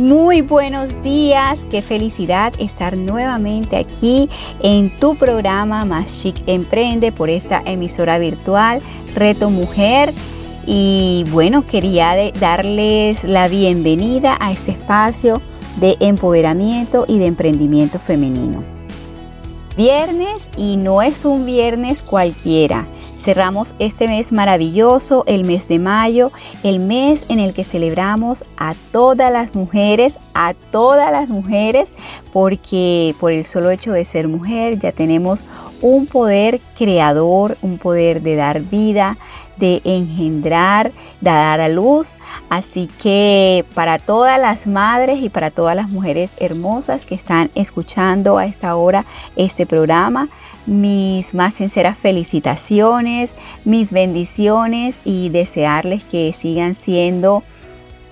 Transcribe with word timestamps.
Muy 0.00 0.40
buenos 0.40 0.88
días, 1.02 1.60
qué 1.70 1.82
felicidad 1.82 2.54
estar 2.58 2.96
nuevamente 2.96 3.76
aquí 3.76 4.30
en 4.60 4.98
tu 4.98 5.14
programa 5.14 5.84
Más 5.84 6.22
Chic 6.22 6.36
Emprende 6.46 7.12
por 7.12 7.28
esta 7.28 7.60
emisora 7.66 8.18
virtual 8.18 8.80
Reto 9.14 9.50
Mujer. 9.50 10.10
Y 10.66 11.26
bueno, 11.30 11.66
quería 11.66 12.16
darles 12.40 13.22
la 13.24 13.46
bienvenida 13.48 14.38
a 14.40 14.52
este 14.52 14.70
espacio 14.70 15.42
de 15.80 15.98
empoderamiento 16.00 17.04
y 17.06 17.18
de 17.18 17.26
emprendimiento 17.26 17.98
femenino. 17.98 18.64
Viernes 19.76 20.48
y 20.56 20.78
no 20.78 21.02
es 21.02 21.26
un 21.26 21.44
viernes 21.44 22.00
cualquiera 22.00 22.86
Cerramos 23.24 23.74
este 23.78 24.08
mes 24.08 24.32
maravilloso, 24.32 25.24
el 25.26 25.44
mes 25.44 25.68
de 25.68 25.78
mayo, 25.78 26.32
el 26.62 26.78
mes 26.78 27.22
en 27.28 27.38
el 27.38 27.52
que 27.52 27.64
celebramos 27.64 28.44
a 28.56 28.72
todas 28.92 29.30
las 29.30 29.54
mujeres, 29.54 30.14
a 30.32 30.54
todas 30.72 31.12
las 31.12 31.28
mujeres, 31.28 31.90
porque 32.32 33.14
por 33.20 33.32
el 33.32 33.44
solo 33.44 33.70
hecho 33.70 33.92
de 33.92 34.06
ser 34.06 34.26
mujer 34.26 34.78
ya 34.78 34.92
tenemos 34.92 35.44
un 35.82 36.06
poder 36.06 36.60
creador, 36.78 37.58
un 37.60 37.76
poder 37.76 38.22
de 38.22 38.36
dar 38.36 38.62
vida, 38.62 39.18
de 39.58 39.82
engendrar, 39.84 40.90
de 41.20 41.30
dar 41.30 41.60
a 41.60 41.68
luz. 41.68 42.08
Así 42.50 42.88
que 43.00 43.64
para 43.74 44.00
todas 44.00 44.38
las 44.40 44.66
madres 44.66 45.22
y 45.22 45.28
para 45.28 45.52
todas 45.52 45.76
las 45.76 45.88
mujeres 45.88 46.32
hermosas 46.38 47.06
que 47.06 47.14
están 47.14 47.48
escuchando 47.54 48.38
a 48.38 48.46
esta 48.46 48.74
hora 48.74 49.04
este 49.36 49.66
programa, 49.66 50.28
mis 50.66 51.32
más 51.32 51.54
sinceras 51.54 51.96
felicitaciones, 51.96 53.30
mis 53.64 53.92
bendiciones 53.92 54.98
y 55.04 55.28
desearles 55.28 56.02
que 56.02 56.34
sigan 56.36 56.74
siendo 56.74 57.44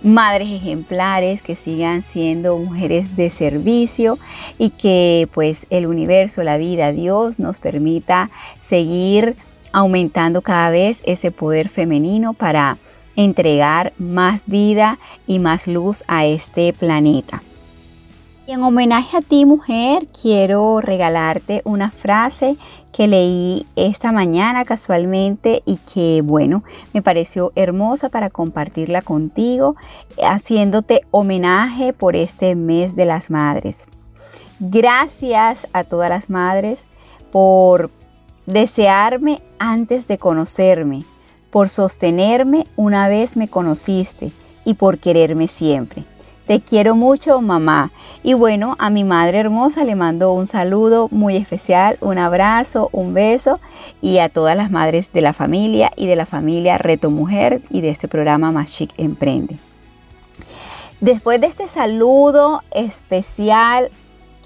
madres 0.04 0.52
ejemplares, 0.52 1.42
que 1.42 1.56
sigan 1.56 2.04
siendo 2.04 2.58
mujeres 2.58 3.16
de 3.16 3.30
servicio 3.30 4.20
y 4.56 4.70
que 4.70 5.28
pues 5.34 5.66
el 5.68 5.84
universo, 5.86 6.44
la 6.44 6.58
vida, 6.58 6.92
Dios 6.92 7.40
nos 7.40 7.58
permita 7.58 8.30
seguir 8.68 9.34
aumentando 9.72 10.42
cada 10.42 10.70
vez 10.70 11.00
ese 11.04 11.32
poder 11.32 11.68
femenino 11.68 12.34
para 12.34 12.76
entregar 13.18 13.92
más 13.98 14.42
vida 14.46 14.96
y 15.26 15.40
más 15.40 15.66
luz 15.66 16.04
a 16.06 16.24
este 16.24 16.72
planeta. 16.72 17.42
Y 18.46 18.52
en 18.52 18.62
homenaje 18.62 19.16
a 19.16 19.20
ti 19.20 19.44
mujer, 19.44 20.06
quiero 20.06 20.80
regalarte 20.80 21.60
una 21.64 21.90
frase 21.90 22.56
que 22.92 23.08
leí 23.08 23.66
esta 23.74 24.12
mañana 24.12 24.64
casualmente 24.64 25.62
y 25.66 25.78
que 25.92 26.22
bueno, 26.24 26.62
me 26.94 27.02
pareció 27.02 27.52
hermosa 27.56 28.08
para 28.08 28.30
compartirla 28.30 29.02
contigo, 29.02 29.74
haciéndote 30.22 31.02
homenaje 31.10 31.92
por 31.92 32.14
este 32.14 32.54
mes 32.54 32.94
de 32.94 33.04
las 33.04 33.30
madres. 33.30 33.84
Gracias 34.60 35.66
a 35.72 35.82
todas 35.82 36.08
las 36.08 36.30
madres 36.30 36.84
por 37.32 37.90
desearme 38.46 39.42
antes 39.58 40.06
de 40.06 40.18
conocerme, 40.18 41.02
por 41.50 41.68
sostenerme 41.68 42.66
una 42.76 43.08
vez 43.08 43.36
me 43.36 43.48
conociste 43.48 44.32
y 44.64 44.74
por 44.74 44.98
quererme 44.98 45.48
siempre. 45.48 46.04
Te 46.46 46.60
quiero 46.60 46.96
mucho, 46.96 47.42
mamá. 47.42 47.90
Y 48.22 48.32
bueno, 48.32 48.74
a 48.78 48.88
mi 48.88 49.04
madre 49.04 49.38
hermosa 49.38 49.84
le 49.84 49.94
mando 49.94 50.32
un 50.32 50.46
saludo 50.46 51.08
muy 51.10 51.36
especial, 51.36 51.98
un 52.00 52.16
abrazo, 52.16 52.88
un 52.92 53.12
beso 53.12 53.60
y 54.00 54.18
a 54.18 54.30
todas 54.30 54.56
las 54.56 54.70
madres 54.70 55.12
de 55.12 55.20
la 55.20 55.34
familia 55.34 55.92
y 55.94 56.06
de 56.06 56.16
la 56.16 56.24
familia 56.24 56.78
Reto 56.78 57.10
Mujer 57.10 57.60
y 57.68 57.82
de 57.82 57.90
este 57.90 58.08
programa 58.08 58.50
Más 58.50 58.72
Chic 58.72 58.92
Emprende. 58.96 59.56
Después 61.00 61.38
de 61.40 61.48
este 61.48 61.68
saludo 61.68 62.62
especial 62.70 63.90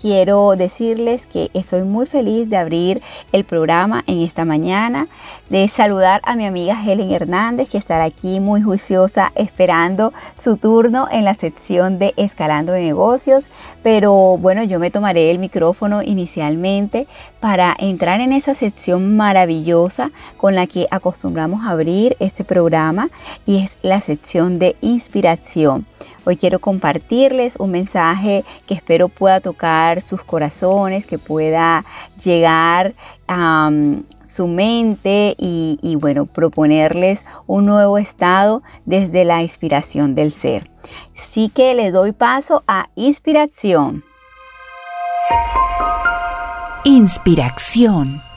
quiero 0.03 0.57
decirles 0.57 1.27
que 1.27 1.49
estoy 1.55 1.85
muy 1.85 2.07
feliz 2.07 2.51
de 2.51 2.57
abrir 2.57 3.01
el 3.31 3.45
programa 3.45 4.03
en 4.09 4.23
esta 4.23 4.45
mañana, 4.45 5.07
de 5.49 5.69
saludar 5.69 6.21
a 6.25 6.35
mi 6.35 6.45
amiga 6.45 6.83
Helen 6.85 7.13
Hernández, 7.13 7.71
que 7.71 7.79
estará 7.79 8.03
aquí 8.03 8.41
muy 8.41 8.61
juiciosa 8.63 9.31
esperando 9.37 10.13
su 10.37 10.57
turno 10.57 11.07
en 11.09 11.25
la 11.25 11.37
sección 11.37 12.01
de 12.01 12.15
Escalando 12.17 12.73
de 12.73 12.83
Negocios. 12.83 13.45
Pero 13.85 14.39
bueno, 14.39 14.65
yo 14.65 14.81
me 14.81 14.91
tomaré 14.91 15.31
el 15.31 15.39
micrófono 15.39 16.03
inicialmente 16.03 17.07
para 17.39 17.77
entrar 17.79 18.21
en 18.21 18.33
esa 18.33 18.57
sección 18.57 19.17
maravillosa 19.17 20.11
con 20.37 20.57
la 20.57 20.67
que 20.67 20.89
acostumbramos 20.91 21.65
a 21.65 21.71
abrir 21.71 22.17
este 22.19 22.43
programa 22.43 23.09
y 23.47 23.59
es 23.59 23.77
la 23.83 24.01
sección 24.01 24.59
de 24.59 24.75
inspiración. 24.81 25.87
Hoy 26.25 26.37
quiero 26.37 26.61
compartirles 26.61 27.57
un 27.57 27.73
mensaje 27.73 28.45
que 28.67 28.75
espero 28.75 29.09
pueda 29.09 29.41
tocar 29.41 30.03
sus 30.03 30.23
corazones, 30.23 31.05
que 31.05 31.19
pueda 31.19 31.85
llegar 32.23 32.95
a 33.27 33.71
su 34.31 34.47
mente 34.47 35.35
y, 35.37 35.97
bueno, 36.01 36.27
proponerles 36.27 37.25
un 37.47 37.67
nuevo 37.67 37.99
estado 37.99 38.63
desde 38.87 39.25
la 39.25 39.43
inspiración 39.43 40.15
del 40.15 40.33
ser. 40.33 40.71
Así 41.21 41.51
que 41.51 41.75
le 41.75 41.91
doy 41.91 42.13
paso 42.13 42.63
a 42.67 42.89
inspiración. 42.95 44.05
Inspiración. 46.85 48.32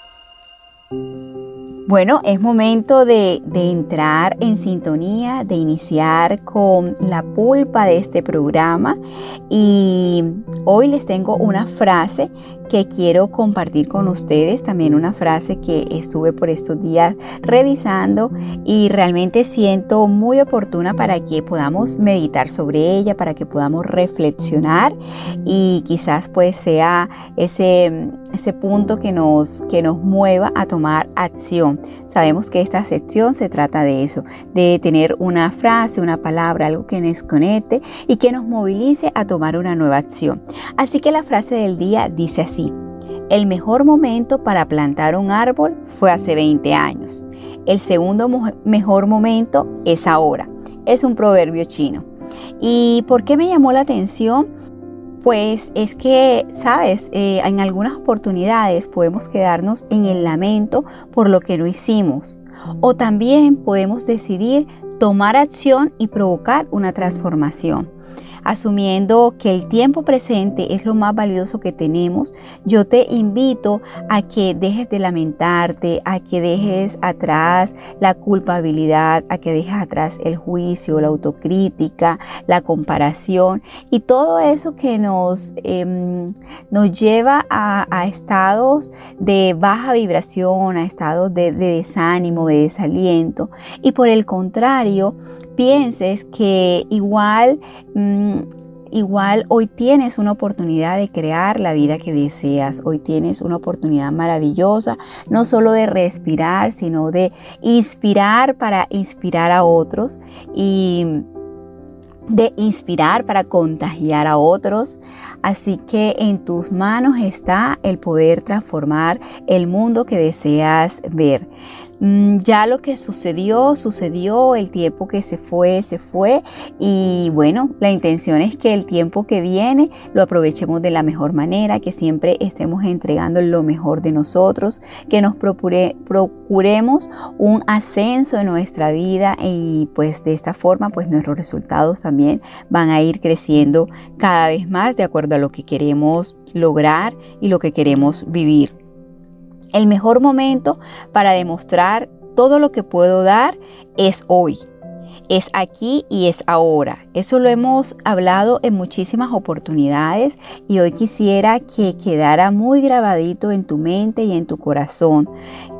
Bueno, 1.87 2.19
es 2.23 2.41
momento 2.41 3.05
de, 3.05 3.43
entrar 3.53 4.37
en 4.39 4.57
sintonía, 4.57 5.43
de 5.43 5.53
iniciar 5.53 6.43
con 6.43 6.95
la 6.99 7.21
pulpa 7.21 7.85
de 7.85 7.97
este 7.97 8.23
programa. 8.23 8.97
Y 9.51 10.23
hoy 10.63 10.87
les 10.87 11.05
tengo 11.05 11.37
una 11.37 11.67
frase 11.67 12.31
que 12.69 12.87
quiero 12.87 13.27
compartir 13.27 13.87
con 13.87 14.07
ustedes, 14.07 14.63
también 14.63 14.95
una 14.95 15.13
frase 15.13 15.57
que 15.57 15.87
estuve 15.91 16.33
por 16.33 16.49
estos 16.49 16.81
días 16.81 17.15
revisando 17.41 18.31
y 18.65 18.89
realmente 18.89 19.43
siento 19.43 20.07
muy 20.07 20.39
oportuna 20.39 20.95
para 20.95 21.19
que 21.23 21.43
podamos 21.43 21.99
meditar 21.99 22.49
sobre 22.49 22.97
ella, 22.97 23.15
para 23.15 23.35
que 23.35 23.45
podamos 23.45 23.85
reflexionar 23.85 24.95
y 25.45 25.83
quizás 25.85 26.29
pues 26.29 26.55
sea 26.55 27.07
ese, 27.37 28.09
ese 28.35 28.53
punto 28.53 28.97
que 28.97 29.11
nos, 29.11 29.63
que 29.69 29.81
nos 29.81 29.97
mueva 29.97 30.51
a 30.55 30.65
tomar 30.65 31.09
acción. 31.15 31.79
Sabemos 32.05 32.49
que 32.49 32.61
esta 32.61 32.85
sección 32.85 33.35
se 33.35 33.49
trata 33.49 33.83
de 33.83 34.03
eso, 34.03 34.23
de 34.53 34.79
tener 34.81 35.15
una 35.19 35.51
frase, 35.51 36.01
una 36.01 36.17
palabra, 36.17 36.67
algo 36.67 36.85
que 36.85 37.01
nos 37.01 37.23
conecte 37.23 37.81
y 38.07 38.17
que 38.17 38.31
nos 38.31 38.45
movilice 38.45 39.11
a 39.15 39.25
tomar 39.25 39.57
una 39.57 39.75
nueva 39.75 39.97
acción. 39.97 40.41
Así 40.77 40.99
que 40.99 41.11
la 41.11 41.23
frase 41.23 41.55
del 41.55 41.77
día 41.77 42.09
dice 42.09 42.41
así, 42.41 42.71
el 43.29 43.47
mejor 43.47 43.85
momento 43.85 44.43
para 44.43 44.67
plantar 44.67 45.15
un 45.15 45.31
árbol 45.31 45.75
fue 45.87 46.11
hace 46.11 46.35
20 46.35 46.73
años. 46.73 47.25
El 47.65 47.79
segundo 47.79 48.29
mejor 48.63 49.07
momento 49.07 49.67
es 49.85 50.05
ahora. 50.05 50.47
Es 50.85 51.03
un 51.03 51.15
proverbio 51.15 51.65
chino. 51.65 52.03
¿Y 52.61 53.03
por 53.07 53.23
qué 53.23 53.37
me 53.37 53.47
llamó 53.47 53.71
la 53.71 53.81
atención? 53.81 54.47
Pues 55.25 55.71
es 55.73 55.95
que, 55.95 56.45
sabes, 56.53 57.09
eh, 57.11 57.41
en 57.43 57.59
algunas 57.59 57.93
oportunidades 57.93 58.87
podemos 58.87 59.27
quedarnos 59.27 59.83
en 59.89 60.05
el 60.05 60.23
lamento 60.23 60.85
por 61.11 61.31
lo 61.31 61.39
que 61.39 61.57
no 61.57 61.65
hicimos. 61.65 62.37
O 62.79 62.95
también 62.95 63.55
podemos 63.55 64.05
decidir 64.05 64.67
tomar 64.99 65.35
acción 65.35 65.93
y 65.97 66.09
provocar 66.09 66.67
una 66.69 66.93
transformación 66.93 67.94
asumiendo 68.45 69.35
que 69.37 69.53
el 69.53 69.67
tiempo 69.67 70.03
presente 70.03 70.73
es 70.73 70.85
lo 70.85 70.93
más 70.93 71.13
valioso 71.13 71.59
que 71.59 71.73
tenemos, 71.73 72.33
yo 72.63 72.85
te 72.85 73.07
invito 73.09 73.81
a 74.07 74.21
que 74.21 74.53
dejes 74.53 74.89
de 74.89 74.99
lamentarte, 74.99 76.01
a 76.05 76.19
que 76.19 76.39
dejes 76.39 76.97
atrás 77.01 77.75
la 77.99 78.13
culpabilidad, 78.13 79.25
a 79.29 79.39
que 79.39 79.51
dejes 79.51 79.73
atrás 79.73 80.17
el 80.23 80.37
juicio, 80.37 81.01
la 81.01 81.07
autocrítica, 81.07 82.19
la 82.47 82.61
comparación 82.61 83.63
y 83.89 84.01
todo 84.01 84.39
eso 84.39 84.75
que 84.75 84.99
nos, 84.99 85.53
em, 85.63 86.33
nos 86.69 86.91
lleva 86.91 87.45
a, 87.49 88.05
estados 88.05 88.91
de 89.19 89.55
baja 89.57 89.93
vibración, 89.93 90.77
a 90.77 90.85
estados 90.85 91.33
de, 91.33 91.51
desánimo, 91.51 92.47
de 92.47 92.63
desaliento. 92.63 93.49
Y 93.81 93.93
por 93.93 94.09
el 94.09 94.25
contrario, 94.25 95.15
pienses 95.55 96.25
que 96.25 96.85
igual 96.89 97.59
mm, 97.93 98.41
igual 98.91 99.45
hoy 99.49 99.67
tienes 99.67 100.17
una 100.17 100.31
oportunidad 100.31 100.97
de 100.97 101.09
crear 101.09 101.59
la 101.59 101.73
vida 101.73 101.97
que 101.97 102.13
deseas. 102.13 102.81
Hoy 102.85 102.99
tienes 102.99 103.41
una 103.41 103.57
oportunidad 103.57 104.11
maravillosa, 104.11 104.97
no 105.29 105.43
solo 105.43 105.73
de 105.73 105.85
respirar, 105.85 106.71
sino 106.71 107.11
de 107.11 107.33
inspirar 107.61 108.55
para 108.55 108.87
inspirar 108.89 109.51
a 109.51 109.65
otros 109.65 110.19
y 110.53 111.05
de 112.29 112.53
inspirar 112.55 113.25
para 113.25 113.43
contagiar 113.43 114.27
a 114.27 114.37
otros. 114.37 114.97
Así 115.41 115.77
que 115.87 116.15
en 116.17 116.43
tus 116.43 116.71
manos 116.71 117.17
está 117.21 117.77
el 117.83 117.99
poder 117.99 118.41
transformar 118.41 119.19
el 119.45 119.67
mundo 119.67 120.05
que 120.05 120.17
deseas 120.17 121.01
ver. 121.11 121.47
Mm, 121.99 122.39
ya 122.39 122.67
lo 122.67 122.81
que 122.81 122.97
sucedió, 122.97 123.75
sucedió, 123.77 124.55
el 124.55 124.69
tiempo 124.69 125.07
que 125.07 125.21
se 125.21 125.37
fue, 125.37 125.81
se 125.81 125.97
fue 125.97 126.41
y 126.77 127.31
bueno, 127.33 127.69
la 127.79 127.89
intención 127.89 128.41
es 128.41 128.57
que 128.57 128.73
el 128.73 128.85
tiempo 128.85 129.25
que 129.25 129.39
viene 129.39 129.89
lo 130.13 130.21
aprovechemos 130.21 130.81
de 130.81 130.91
la 130.91 131.03
mejor 131.03 131.31
manera, 131.31 131.79
que 131.79 131.93
siempre 131.93 132.35
estemos 132.41 132.83
entregando 132.83 133.41
lo 133.41 133.63
mejor 133.63 134.01
de 134.01 134.11
nosotros, 134.11 134.81
que 135.09 135.21
nos 135.21 135.35
procuremos 135.35 137.09
un 137.37 137.63
ascenso 137.65 138.37
en 138.37 138.47
nuestra 138.47 138.91
vida 138.91 139.37
y 139.41 139.87
pues 139.95 140.21
de 140.25 140.33
esta 140.33 140.53
forma 140.53 140.89
pues 140.89 141.07
nuestros 141.07 141.37
resultados 141.37 142.01
también 142.01 142.41
van 142.69 142.89
a 142.89 143.01
ir 143.01 143.21
creciendo 143.21 143.87
cada 144.17 144.49
vez 144.49 144.69
más 144.69 144.97
de 144.97 145.03
acuerdo 145.03 145.35
a 145.35 145.39
lo 145.39 145.49
que 145.49 145.63
queremos 145.63 146.35
lograr 146.53 147.13
y 147.39 147.47
lo 147.47 147.59
que 147.59 147.71
queremos 147.71 148.25
vivir. 148.27 148.84
El 149.75 149.87
mejor 149.87 150.21
momento 150.21 150.79
para 151.11 151.33
demostrar 151.33 152.07
todo 152.33 152.59
lo 152.59 152.71
que 152.71 152.81
puedo 152.81 153.23
dar 153.23 153.57
es 153.97 154.23
hoy. 154.27 154.57
Es 155.27 155.49
aquí 155.51 156.05
y 156.07 156.27
es 156.29 156.45
ahora. 156.47 156.99
Eso 157.13 157.39
lo 157.39 157.49
hemos 157.49 157.93
hablado 158.05 158.61
en 158.63 158.73
muchísimas 158.73 159.33
oportunidades 159.33 160.37
y 160.69 160.79
hoy 160.79 160.93
quisiera 160.93 161.59
que 161.59 161.97
quedara 161.97 162.51
muy 162.51 162.81
grabadito 162.81 163.51
en 163.51 163.65
tu 163.65 163.77
mente 163.77 164.23
y 164.23 164.31
en 164.37 164.45
tu 164.45 164.55
corazón 164.55 165.29